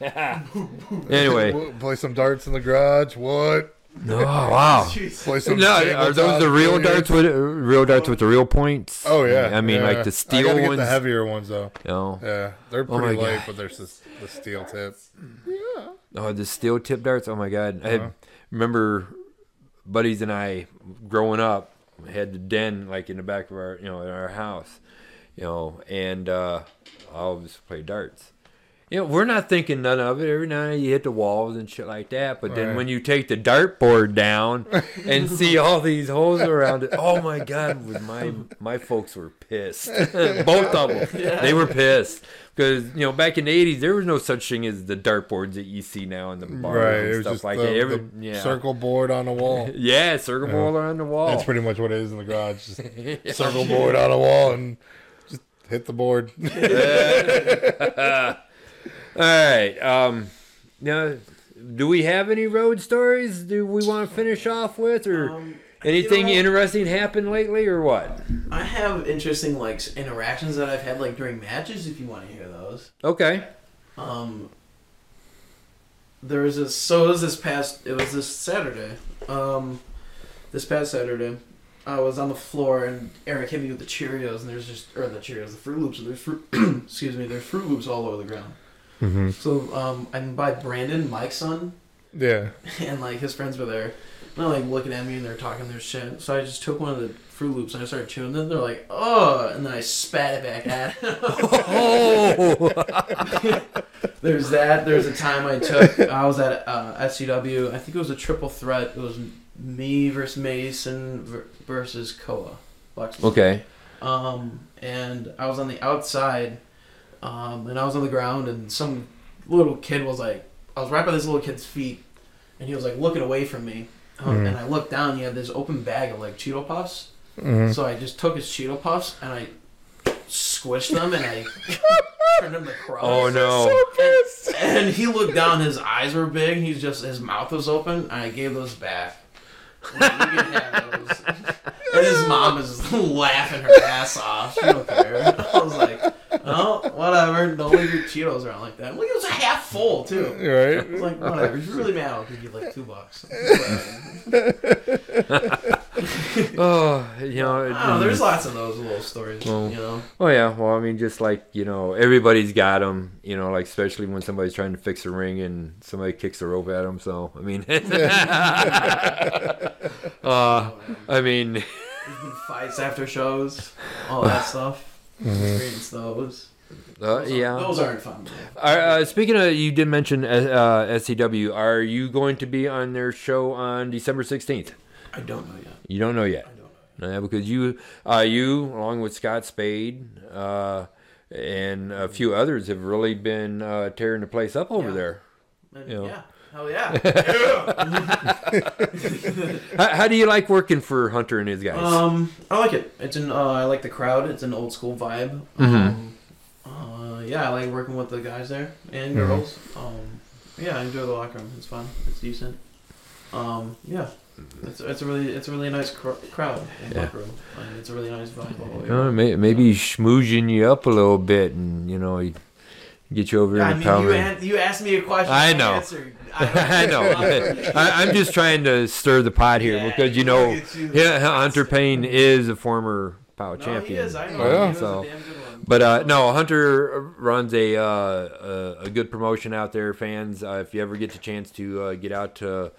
[1.10, 3.16] anyway, play some darts in the garage.
[3.16, 3.76] What?
[4.08, 4.16] oh
[4.50, 4.84] wow.
[4.90, 5.22] Jeez.
[5.24, 5.58] Play some.
[5.58, 7.08] No, are those the real billiards?
[7.08, 9.04] darts with real darts with the real points?
[9.06, 9.50] Oh yeah.
[9.56, 9.86] I mean, yeah.
[9.86, 10.78] like the I steel gotta get ones.
[10.80, 11.70] the heavier ones though.
[11.84, 13.42] you know, Yeah, they're Oh pretty my light, God.
[13.46, 14.96] but there's this, the steel tip.
[16.16, 17.28] oh, the steel tip darts.
[17.28, 17.80] Oh my god!
[17.84, 17.90] I Uh-huh.
[18.04, 18.12] had,
[18.50, 19.06] remember
[19.86, 20.66] buddies and I
[21.08, 21.70] growing up
[22.08, 24.80] had the den like in the back of our you know in our house,
[25.36, 26.62] you know, and uh,
[27.12, 28.32] I always play darts.
[28.90, 30.28] You know, we're not thinking none of it.
[30.28, 32.40] Every now and then you hit the walls and shit like that.
[32.42, 32.76] But then Right.
[32.76, 34.66] when you take the dartboard down
[35.06, 37.84] and see all these holes around it, oh my god!
[38.02, 39.86] My my folks were pissed.
[40.12, 41.08] Both of them,
[41.42, 42.24] they were pissed
[42.54, 45.54] because you know back in the '80s there was no such thing as the dartboards
[45.54, 47.64] that you see now in the bars Right, and it was stuff just like the,
[47.64, 47.76] that.
[47.76, 48.42] Every, yeah.
[48.42, 49.70] circle board on the wall.
[49.74, 51.28] Yeah, circle board on the wall.
[51.28, 52.66] That's pretty much what it is in the garage.
[52.66, 54.76] Just circle board on a wall and
[55.28, 56.30] just hit the board.
[59.16, 59.76] All right.
[59.80, 60.28] Um,
[60.80, 61.14] now,
[61.76, 63.42] do we have any road stories?
[63.42, 65.54] Do we want to finish off with, or Um,
[65.84, 68.20] anything you know- interesting happened lately, or what?
[68.50, 71.86] I have interesting like interactions that I've had like during matches.
[71.86, 73.44] If you want to hear those, Okay.
[73.96, 74.50] um,
[76.22, 76.74] there was this.
[76.74, 77.86] So it was this past.
[77.86, 78.96] It was this Saturday.
[79.28, 79.80] Um,
[80.52, 81.36] this past Saturday,
[81.86, 84.86] I was on the floor and Eric hit me with the Cheerios and there's just
[84.96, 85.98] or the Cheerios, the Fruit Loops.
[85.98, 86.46] And there's fruit.
[86.84, 87.26] excuse me.
[87.26, 88.52] There's Fruit Loops all over the ground.
[89.00, 89.30] Mm-hmm.
[89.30, 91.72] So um, I'm by Brandon, Mike's son,
[92.16, 92.50] Yeah.
[92.80, 93.84] and like his friends were there.
[93.84, 93.92] And
[94.36, 96.20] they're like looking at me and they're talking their shit.
[96.20, 98.48] So I just took one of the Fruit Loops and I started chewing them.
[98.48, 101.16] They're like, oh, and then I spat it back at them.
[101.22, 102.70] Oh.
[104.22, 104.84] There's that.
[104.86, 105.98] There's a time I took.
[106.00, 107.72] I was at uh, SCW.
[107.74, 108.92] I think it was a triple threat.
[108.96, 109.18] It was
[109.58, 111.24] me versus Mason
[111.66, 112.56] versus Koa.
[112.94, 113.24] Blacksmith.
[113.32, 113.62] okay.
[114.00, 116.58] Um, and I was on the outside,
[117.24, 119.08] um, and I was on the ground, and some
[119.48, 122.04] little kid was like, I was right by this little kid's feet,
[122.60, 123.88] and he was like looking away from me.
[124.20, 124.48] Um, Mhm.
[124.48, 127.08] And I looked down, and he had this open bag of like Cheeto Puffs.
[127.38, 127.72] Mm-hmm.
[127.72, 129.48] So I just took his Cheeto Puffs and I
[130.28, 131.44] squished them and I
[132.40, 133.02] turned them to crumbs.
[133.02, 133.84] Oh no.
[134.56, 138.12] And he looked down, his eyes were big, he's just his mouth was open, and
[138.12, 139.16] I gave those back.
[139.94, 141.22] I'm like, you can have those.
[141.94, 144.54] And his mom is just laughing her ass off.
[144.54, 145.34] She don't care.
[145.54, 146.00] I was like,
[146.44, 147.54] oh, whatever.
[147.54, 148.96] Don't leave your Cheetos around like that.
[148.96, 150.36] Look, it was a half full too.
[150.40, 150.90] I Right.
[150.90, 151.56] was like, whatever.
[151.56, 153.26] You're really mad, I'll give you like two bucks.
[156.58, 157.64] oh, you know.
[157.64, 159.44] I know, there's lots of those little stories.
[159.44, 160.02] Well, you know.
[160.20, 163.66] Oh yeah, well I mean just like you know everybody's got them, you know, like
[163.66, 166.98] especially when somebody's trying to fix a ring and somebody kicks the rope at them.
[166.98, 167.64] So I mean,
[170.24, 170.70] uh,
[171.08, 171.62] I mean,
[172.48, 173.72] fights after shows,
[174.08, 174.98] all that stuff.
[175.20, 176.48] Experience those.
[177.00, 177.56] uh, yeah.
[177.56, 178.26] Those aren't fun.
[178.56, 181.54] Are, uh, speaking of, you did mention uh, SCW.
[181.54, 184.74] Are you going to be on their show on December sixteenth?
[185.12, 185.73] I don't know yet.
[185.88, 186.44] You don't know yet.
[186.44, 187.14] Don't know.
[187.14, 190.86] Yeah, because you, uh, you along with Scott Spade, uh,
[191.30, 194.94] and a few others have really been uh, tearing the place up over Yeah.
[194.94, 195.22] there.
[195.74, 196.06] And, You know.
[196.06, 196.22] Yeah.
[196.52, 196.96] Hell yeah.
[199.76, 201.78] How, how do you like working for Hunter and his guys?
[201.78, 202.94] Um, I like it.
[203.00, 203.32] It's an.
[203.32, 204.30] Uh, I like the crowd.
[204.30, 205.40] It's an old school vibe.
[205.58, 205.64] Mhm.
[205.64, 206.14] Um,
[206.64, 209.58] uh, yeah, I like working with the guys there and girls.
[209.76, 210.20] Um,
[210.56, 211.50] yeah, I enjoy the locker room.
[211.56, 211.88] It's fun.
[212.06, 212.56] It's decent.
[213.32, 214.10] Um, yeah,
[214.64, 217.02] it's, it's a really it's a really nice cr- crowd in the Yeah.
[217.02, 217.30] locker room.
[217.60, 218.60] And it's a really nice vibe.
[218.60, 219.16] all the way You know, around.
[219.16, 222.34] may, maybe schmoozing you up a little bit, and you know, he-
[223.12, 224.02] get you over Yeah, I in mean, the power.
[224.02, 225.32] you, an- you asked me a question.
[225.32, 225.74] I know.
[225.74, 226.16] answered.
[226.34, 227.02] I know.
[227.76, 230.90] I, I'm just trying to stir the pot here Yeah, because you you know, you.
[230.94, 233.86] yeah, Hunter Payne is a former POWW No, champion.
[233.86, 234.14] he is.
[234.16, 234.38] I know.
[234.42, 234.68] Oh, yeah.
[234.72, 235.62] He So- a damn good one.
[235.66, 239.94] But uh, no, Hunter runs a, uh, a a good promotion out there.
[239.94, 242.70] Fans, uh, if you ever get the chance to uh, get out to,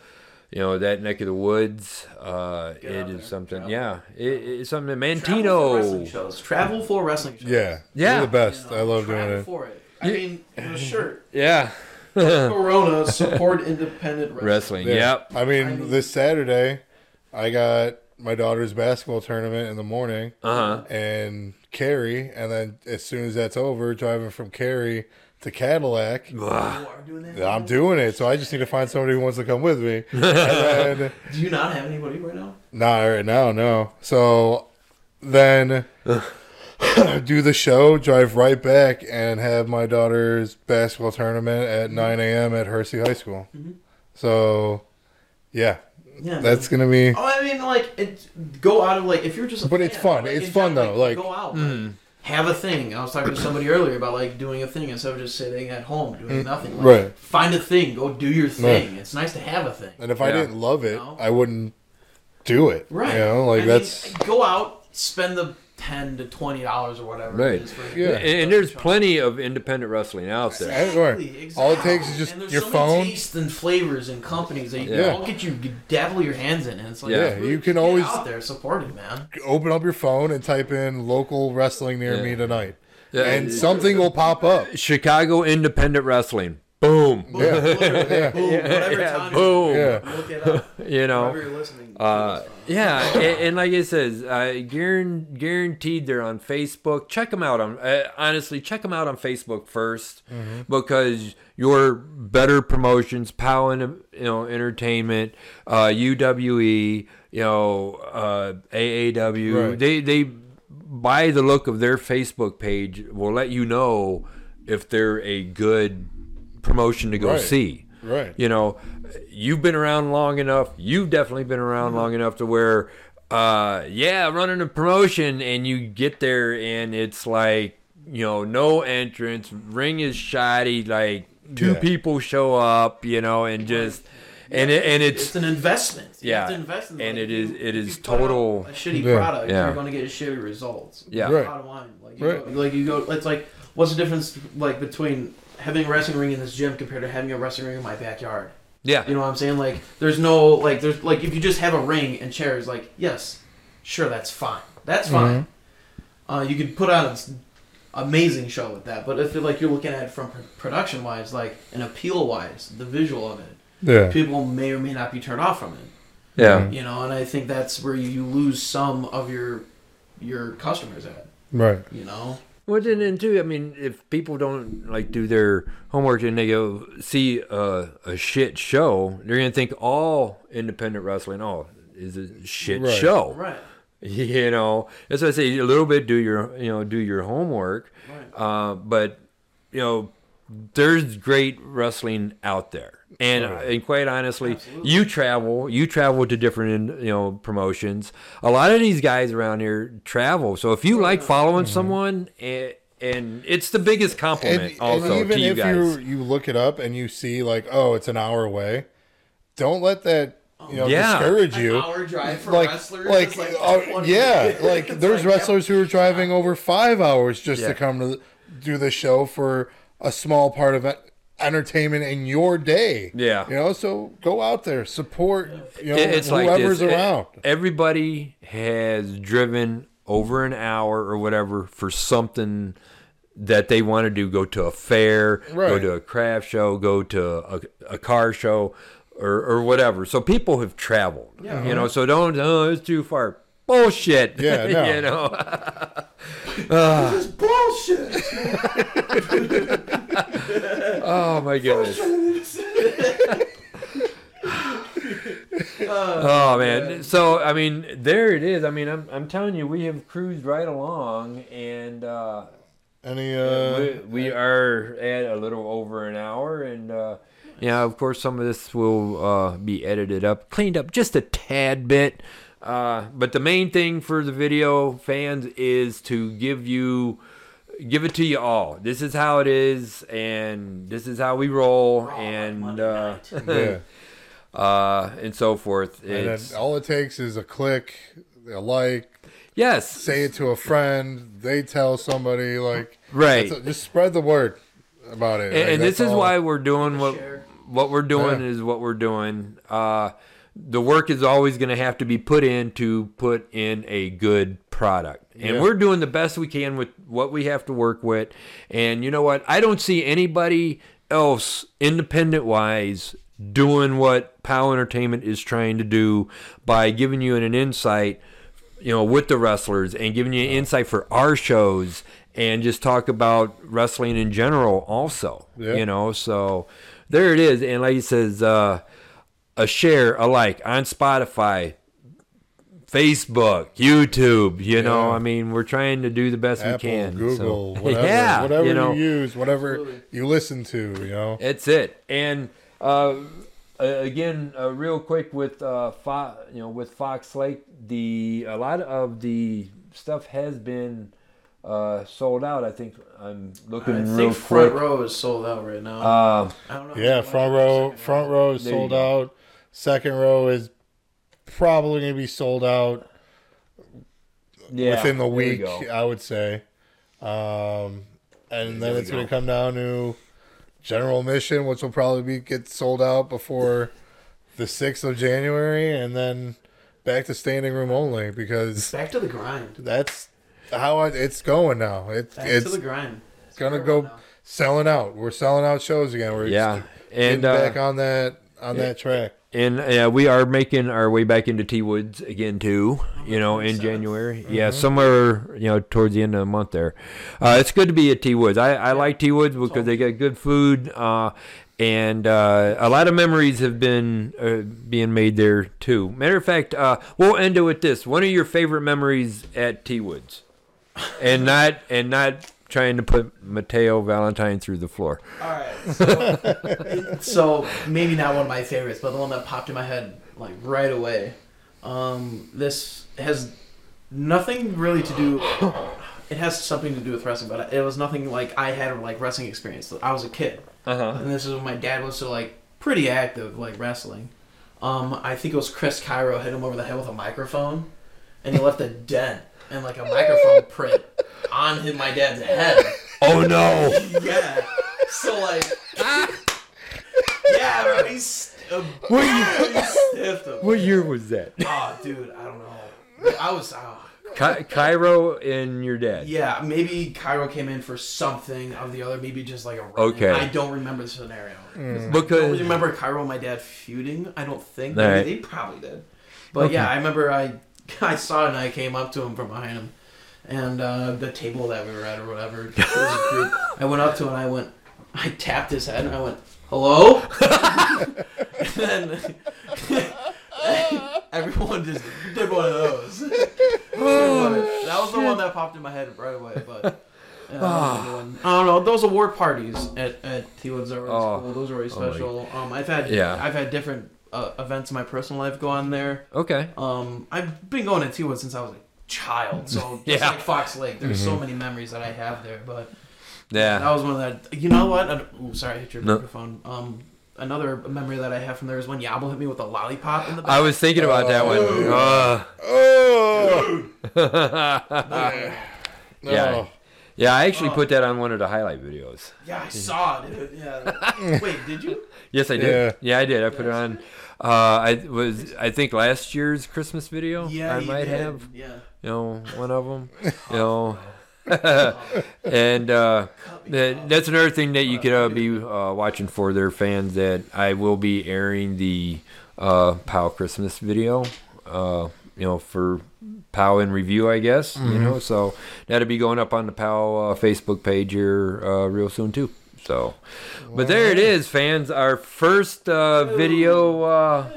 [0.52, 3.26] you know, that neck of the woods, uh, Get it out is there.
[3.26, 3.58] something.
[3.58, 3.72] Travel.
[3.72, 4.96] Yeah, it, it's something.
[4.96, 6.42] Mantino Travel for wrestling shows.
[6.42, 7.50] Travel for wrestling shows.
[7.50, 8.18] Yeah, Yeah.
[8.18, 8.66] You're the best.
[8.66, 9.44] You know, I love doing it.
[9.44, 9.82] For it.
[10.02, 11.26] I mean, the shirt.
[11.34, 11.72] Yeah.
[12.16, 14.46] Corona support independent wrestling.
[14.46, 14.88] Wrestling.
[14.88, 14.94] Yeah.
[14.94, 15.32] Yep.
[15.36, 16.82] I mean, I mean- this Saturday,
[17.34, 20.84] I got my daughter's basketball tournament in the morning, Uh huh.
[20.90, 25.06] and Cary, and then as soon as that's over, driving from Cary
[25.42, 26.32] to Cadillac.
[26.32, 27.48] You are doing that.
[27.48, 29.80] I'm doing it, so I just need to find somebody who wants to come with
[29.80, 30.04] me.
[30.12, 32.56] and then, Do you not have anybody right now?
[32.72, 33.92] not right now, no.
[34.02, 34.68] So
[35.22, 35.86] then
[37.26, 42.54] do the show, drive right back, and have my daughter's basketball tournament at 9 a.m.
[42.56, 43.48] at Hersey High School.
[44.14, 44.82] So,
[45.52, 45.78] yeah,
[46.22, 46.40] Yeah.
[46.40, 47.14] that's gonna be.
[47.16, 48.28] Oh, I mean, like, it
[48.62, 49.66] go out of like if you're just.
[49.66, 50.24] A But it's fun.
[50.24, 51.86] like, It's fun, general, though, like- go out, Mm-hmm.
[51.88, 51.96] like,
[52.26, 52.94] have a thing.
[52.96, 55.70] I was talking to somebody earlier about like doing a thing instead of just sitting
[55.70, 56.78] at home doing nothing.
[56.78, 57.18] Like, Mm, right.
[57.18, 57.96] Find a thing.
[57.96, 58.96] Go do your thing.
[58.98, 59.94] It's nice to have a thing.
[60.00, 61.18] And if I didn't love it, No.
[61.20, 61.74] I wouldn't
[62.44, 62.88] do it.
[62.90, 63.14] Right.
[63.14, 64.06] You know, like I that's.
[64.06, 65.54] mean, go out, spend the
[65.86, 67.36] ten to twenty dollars or whatever.
[67.38, 67.54] Right.
[67.56, 68.10] It is for Yeah.
[68.10, 70.72] And, and there's plenty of independent wrestling out there.
[70.72, 71.14] Everywhere.
[71.20, 72.98] Exactly, All it takes is just and there's your so phone.
[73.00, 75.12] Many tastes and flavors and companies that you Yeah.
[75.14, 77.60] all get you, you dabble your hands in, and it's like Yeah, it's really- you
[77.60, 79.28] can get always- out there supporting, man.
[79.46, 82.22] Open up your phone and type in local wrestling near Yeah.
[82.24, 82.76] me tonight,
[83.12, 83.24] Yeah.
[83.24, 84.68] and something will pop up.
[84.76, 86.60] Chicago Independent Wrestling.
[86.82, 87.26] Boom.
[87.32, 87.54] Boom, Yeah.
[87.56, 88.32] literally, Yeah.
[88.32, 89.76] boom, whatever Yeah, time boom.
[89.76, 90.00] Yeah.
[90.10, 90.66] you look it up.
[90.88, 91.32] You know.
[91.98, 92.48] Wherever you're listening.
[92.48, 97.10] Uh, yeah, and, and like it says, uh, guaran- guaranteed they're on Facebook.
[97.10, 102.62] Check them out on uh, honestly, check them out on Facebook 1st because your better
[102.62, 105.34] promotions, POWW, and you know, entertainment,
[105.68, 109.80] uh, UWE, you know, uh, AAW, Right.
[109.80, 110.24] they they
[110.70, 114.28] by the look of their Facebook page will let you know
[114.66, 116.10] if they're a good
[116.62, 117.42] promotion to go Right.
[117.42, 118.34] see Right.
[118.38, 118.78] you know,
[119.30, 120.70] you've been around long enough.
[120.78, 122.90] You've definitely been around long enough to where,
[123.32, 128.82] uh, yeah, running a promotion and you get there and it's like, you know, no
[128.82, 131.80] entrance, ring is shoddy, like two Yeah.
[131.80, 134.04] people show up, you know, and just,
[134.52, 136.10] and it, and it's, it's, an investment.
[136.22, 136.40] You Yeah.
[136.42, 139.16] have to invest in And like, it is- you- is you total- a shitty Yeah.
[139.16, 139.50] product.
[139.52, 139.66] Yeah.
[139.66, 141.04] You're going to get shitty results.
[141.10, 141.46] yeah, Right.
[141.48, 142.46] Bottom line, like you, Right.
[142.46, 142.98] go, like you go.
[143.12, 147.02] It's like what's the difference like between having a wrestling ring in this gym compared
[147.02, 148.50] to having a wrestling ring in my backyard?
[148.86, 149.58] Yeah, You know what I'm saying?
[149.58, 152.94] Like, there's no like, there's like, if you just have a ring and chairs, like,
[152.98, 153.42] yes,
[153.84, 154.62] sure, that's fine.
[154.86, 155.48] That's fine.
[156.30, 157.18] Uh, you could put on an
[157.94, 161.34] amazing show with that, but if it, like you're looking at it from production wise,
[161.34, 164.12] like, and appeal wise, the visual of it, Yeah.
[164.12, 166.42] people may or may not be turned off from it.
[166.42, 169.62] yeah, You know, and I think that's where you lose some of your
[170.22, 171.28] your customers at.
[171.52, 171.80] Right.
[171.92, 172.38] You know,
[172.68, 176.48] Well, then, then too, I mean, if people don't like do their homework and they
[176.48, 182.46] go see a, a shit show, they're gonna think all independent wrestling, oh, is a
[182.46, 182.94] shit Right.
[182.94, 183.34] show.
[183.34, 183.58] right?
[184.02, 187.24] You know, that's why I say a little bit do your you know do your
[187.24, 188.28] homework, Right.
[188.36, 189.20] uh, but
[189.72, 190.12] you know,
[190.76, 194.92] there's great wrestling out there, and and quite honestly, Absolutely.
[194.92, 198.12] you travel, you travel to different you know promotions.
[198.44, 202.74] A lot of these guys around here travel, so if you like following someone, and,
[203.02, 205.76] and it's the biggest compliment And, also and even to you if guys.
[205.76, 208.86] you you look it up and you see like, oh, it's an hour away,
[209.56, 211.20] don't let that you know Yeah.
[211.20, 211.78] discourage An you.
[211.78, 213.06] hour drive for like, wrestlers.
[213.08, 217.40] like, like uh, yeah, like It's there's like, wrestlers who are driving over five hours
[217.42, 217.68] just Yeah.
[217.70, 218.22] to come to the,
[218.62, 219.70] do the show for
[220.02, 223.12] a small part of it, entertainment in your day.
[223.14, 223.48] Yeah.
[223.50, 225.50] you know, so go out there, support.
[225.82, 226.92] You know, it's like whoever's this.
[226.92, 227.28] E- around.
[227.44, 232.76] Everybody has driven over an hour or whatever for something
[233.36, 234.30] that they want to do.
[234.30, 237.24] Go to a fair, go to a craft show, go to
[237.56, 238.74] a, a car show,
[239.20, 240.06] or, or whatever.
[240.06, 241.34] So people have traveled.
[241.42, 242.38] You know, so don't.
[242.38, 243.38] Oh, it's too far.
[243.68, 244.40] Bullshit.
[244.40, 244.84] Yeah, no.
[244.94, 246.06] you know.
[246.56, 248.16] This is bullshit.
[251.08, 252.00] Oh my goodness.
[255.82, 257.04] oh man.
[257.04, 258.64] So I mean, there it is.
[258.64, 262.46] I mean, I'm I'm telling you, we have cruised right along, and uh,
[263.04, 267.18] Any uh, we, we are at a little over an hour, and uh,
[267.60, 271.22] yeah, of course, some of this will uh, be edited up, cleaned up just a
[271.22, 272.22] tad bit.
[272.66, 277.20] Uh, but the main thing for the video fans is to give you
[277.88, 278.80] give it to you all.
[278.82, 283.78] This is how it is, and this is how we roll, and uh, yeah.
[284.54, 286.02] uh, and so forth.
[286.04, 287.94] And It's, then all it takes is a click,
[288.52, 289.12] a like,
[289.54, 291.34] yes, say it to a friend.
[291.42, 293.48] They tell somebody like, right.
[293.50, 293.66] that's it.
[293.66, 294.60] just spread the word
[295.12, 295.54] about it.
[295.54, 296.18] and, Like, and this is all.
[296.20, 297.46] why we're doing what Share.
[297.68, 298.48] what we're doing Yeah.
[298.48, 299.58] is what we're doing.
[299.70, 300.12] Uh,
[300.56, 304.10] the work is always going to have to be put in to put in a
[304.12, 305.62] good product, and Yeah.
[305.62, 308.30] we're doing the best we can with what we have to work with.
[308.70, 309.44] And you know what?
[309.48, 310.80] I don't see anybody
[311.12, 313.16] else, independent wise,
[313.52, 316.30] doing what POWW Entertainment is trying to do
[316.66, 318.22] by giving you an insight
[318.82, 322.04] you know, with the wrestlers and giving you an insight for our shows
[322.36, 325.48] and just talk about wrestling in general also.
[325.58, 325.74] Yeah.
[325.74, 326.68] You know, so
[327.10, 327.64] there it is.
[327.64, 328.82] And like he says, uh,
[329.58, 331.76] a share, a like on Spotify,
[332.88, 337.16] Facebook, YouTube, you know, I mean, we're trying to do the best Apple, we can.
[337.16, 341.38] Google, so, whatever, yeah, whatever you know, use, whatever you listen to, you know.
[341.40, 342.04] it's it.
[342.08, 342.50] And
[342.80, 343.16] uh,
[343.80, 348.56] uh, again, uh, real quick with uh, Fo- you know with Fox Lake, the a
[348.58, 351.12] lot of the stuff has been
[351.64, 352.64] uh, sold out.
[352.64, 354.82] I think I'm looking I real think front quick.
[354.82, 356.00] row is sold out right now.
[356.00, 357.04] Uh, I don't know.
[357.04, 359.22] Yeah, front row, front row is sold go.
[359.22, 359.36] out.
[359.78, 360.70] Second row is
[361.46, 363.12] probably going to be sold out
[364.72, 365.84] yeah, within the week, go.
[365.92, 366.62] I would say.
[367.22, 368.06] Um,
[368.50, 370.16] and then There we it's going to come down to
[370.82, 373.92] general admission, which will probably be get sold out before
[374.56, 376.56] the sixth of January, and then
[377.04, 379.76] back to standing room only because Back to the grind.
[379.80, 380.30] that's
[380.72, 382.10] how it, it's going now.
[382.12, 383.20] It, Back it's to the grind.
[383.50, 384.10] It's gonna go
[384.42, 385.18] selling out.
[385.18, 386.32] We're selling out shows again.
[386.32, 389.34] We're Yeah, getting and uh, back on that on that track.
[389.56, 393.00] And uh, we are making our way back into T Woods again too.
[393.26, 393.82] You know, in 27th.
[393.82, 394.46] January.
[394.50, 396.94] Yeah, somewhere you know towards the end of the month there.
[397.42, 398.58] Uh, it's good to be at T Woods.
[398.58, 400.92] I, I like T Woods because they got good food.
[400.94, 401.32] Uh,
[401.78, 404.58] and uh, a lot of memories have been uh,
[404.90, 406.10] being made there too.
[406.12, 408.06] Matter of fact, uh, we'll end it with this.
[408.06, 410.44] One of your favorite memories at T Woods,
[411.22, 415.20] and not and not trying to put Mateo Valentine through the floor.
[415.42, 415.74] All right.
[415.94, 419.86] So, so maybe not one of my favorites, but the one that popped in my
[419.86, 421.34] head like right away.
[421.84, 423.52] Um, this has
[424.12, 425.42] nothing really to do.
[426.28, 429.22] It has something to do with wrestling, but it was nothing like I had like
[429.22, 429.94] wrestling experience.
[430.02, 431.18] I was a kid, Uh huh.
[431.22, 434.30] and this is when my dad was still like pretty active, like wrestling.
[434.82, 437.92] Um, I think it was Chris Cairo hit him over the head with a microphone,
[438.44, 441.02] and he left a dent and like a microphone print
[441.52, 442.84] on his, my dad's head.
[443.22, 443.90] Oh no!
[444.22, 444.66] Yeah.
[445.10, 445.64] So like,
[447.58, 448.04] yeah, bro.
[448.06, 450.54] He's uh, What year- he stiffed him.
[450.62, 451.54] What year was that?
[451.66, 453.32] Oh, dude, I don't know.
[453.40, 453.74] I was.
[453.74, 454.02] Oh.
[454.36, 456.28] Ky- Cairo and your dad.
[456.28, 459.18] Yeah, maybe Cairo came in for something of the other.
[459.18, 459.84] Maybe just like a.
[459.84, 459.94] run.
[459.98, 460.30] Okay.
[460.32, 461.56] I don't remember the scenario.
[461.74, 464.34] because I don't Because remember Cairo and my dad feuding.
[464.36, 464.98] I don't think.
[464.98, 465.26] All Maybe right.
[465.26, 466.04] they probably did.
[466.52, 467.54] But yeah, I remember I
[468.02, 469.94] I saw it and I came up to him from behind him,
[470.48, 472.64] and uh, the table that we were at or whatever.
[472.64, 473.54] Was a group.
[473.80, 474.70] I went up to him and I went.
[475.14, 476.38] I tapped his head and I went,
[476.70, 477.22] "Hello,"
[478.60, 479.36] and then
[481.32, 483.20] everyone just did one of those.
[483.20, 486.62] that was the one that popped in my head right away.
[486.66, 486.84] But
[487.52, 488.40] yeah, that was one.
[488.44, 488.80] I don't know.
[488.84, 491.40] Those award parties at at T Woods are Oh.
[491.42, 491.54] cool.
[491.54, 492.50] Those are always Oh special.
[492.54, 493.38] Um, I've had Yeah.
[493.42, 496.28] I've had different uh, events in my personal life go on there.
[496.34, 496.70] okay.
[496.78, 498.76] Um, I've been going to T Woods since I was a
[499.08, 499.70] child.
[499.70, 500.30] So just Yeah.
[500.32, 502.62] like Fox Lake, there's so many memories that I have there.
[502.66, 502.92] But
[503.52, 505.10] yeah, that was one of that you know what?
[505.10, 506.14] I, ooh, sorry, I hit your No.
[506.16, 506.62] microphone.
[506.66, 507.00] Um,
[507.38, 510.28] another memory that I have from there is when Yabo hit me with a lollipop
[510.30, 510.52] in the back.
[510.52, 511.58] I was thinking about that one.
[511.60, 513.84] Uh, Oh,
[516.22, 516.68] yeah, Oh.
[517.16, 517.34] yeah.
[517.36, 519.32] I actually put that on one of the highlight videos.
[519.46, 520.52] yeah, I saw it.
[520.56, 521.40] Yeah.
[521.42, 522.02] Wait, did you?
[522.32, 522.96] Yes, I did.
[523.02, 523.12] Yeah.
[523.14, 523.44] Yeah, I did.
[523.44, 524.00] I put it on.
[524.42, 527.48] Uh, I was I think last year's Christmas video.
[527.48, 528.20] Yeah, I might did.
[528.20, 528.50] have.
[528.54, 528.80] Yeah.
[529.02, 530.98] you know, one of them, you know.
[532.44, 533.28] and uh,
[533.68, 537.44] that, that's another thing that you could uh, be uh, watching for their fans that
[537.54, 539.20] I will be airing the
[539.58, 541.24] uh, POWW Christmas video,
[541.68, 543.00] uh, you know, for
[543.54, 545.20] POWW in review, I guess, you know.
[545.20, 545.54] So
[545.86, 549.52] that'll be going up on the POWW uh, Facebook page here uh, real soon, too.
[549.86, 550.16] So,
[550.74, 551.92] but there it is, fans.
[551.92, 554.02] Our first uh, video.
[554.02, 554.50] Uh,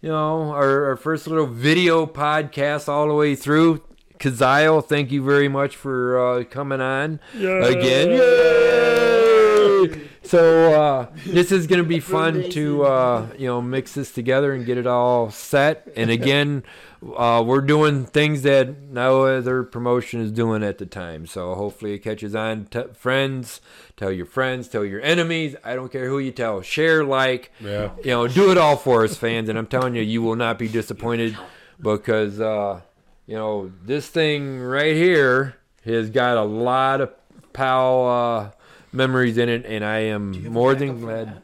[0.00, 3.82] you know, our, our first little video podcast all the way through.
[4.18, 8.10] Kyzyle, thank you very much for uh, coming on again.
[8.10, 9.07] Yay!
[10.28, 14.52] So uh, this is going to be fun to uh, you know mix this together
[14.52, 15.88] and get it all set.
[15.96, 16.64] And again,
[17.16, 21.26] uh, we're doing things that no other promotion is doing at the time.
[21.26, 22.66] So hopefully it catches on.
[22.66, 23.62] T- friends,
[23.96, 25.56] tell your friends, tell your enemies.
[25.64, 26.60] I don't care who you tell.
[26.60, 27.92] Share, like, Yeah.
[28.04, 29.48] you know, do it all for us, fans.
[29.48, 31.38] And I'm telling you, you will not be disappointed
[31.80, 32.82] because, uh,
[33.26, 35.56] you know, this thing right here
[35.86, 37.14] has got a lot of
[37.54, 38.50] POWW uh,
[38.92, 41.42] memories in it, and I am more than glad.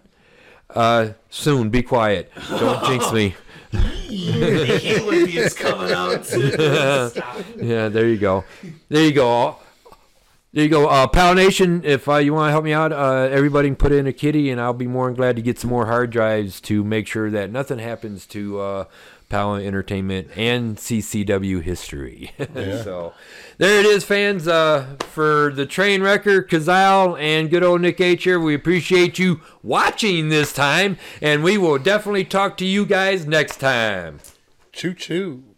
[0.70, 2.32] Uh, soon, be quiet.
[2.49, 3.34] Don't jinx me.
[3.74, 6.30] Olympia's coming out.
[7.57, 8.45] Yeah, there you go.
[8.88, 9.57] There you go.
[10.53, 10.86] There you go.
[10.88, 13.90] Uh, Pal Nation, if uh, you want to help me out, uh, everybody can put
[13.90, 16.61] in a kitty, and I'll be more than glad to get some more hard drives
[16.62, 18.86] to make sure that nothing happens to
[19.32, 22.32] uh, Entertainment and CCW history.
[22.54, 23.14] so
[23.58, 24.46] there it is, fans.
[24.48, 29.40] Uh, for the train wrecker, Kyzyle, and good old Nick H here, we appreciate you
[29.62, 34.20] watching this time, and we will definitely talk to you guys next time.
[34.72, 35.53] Choo choo.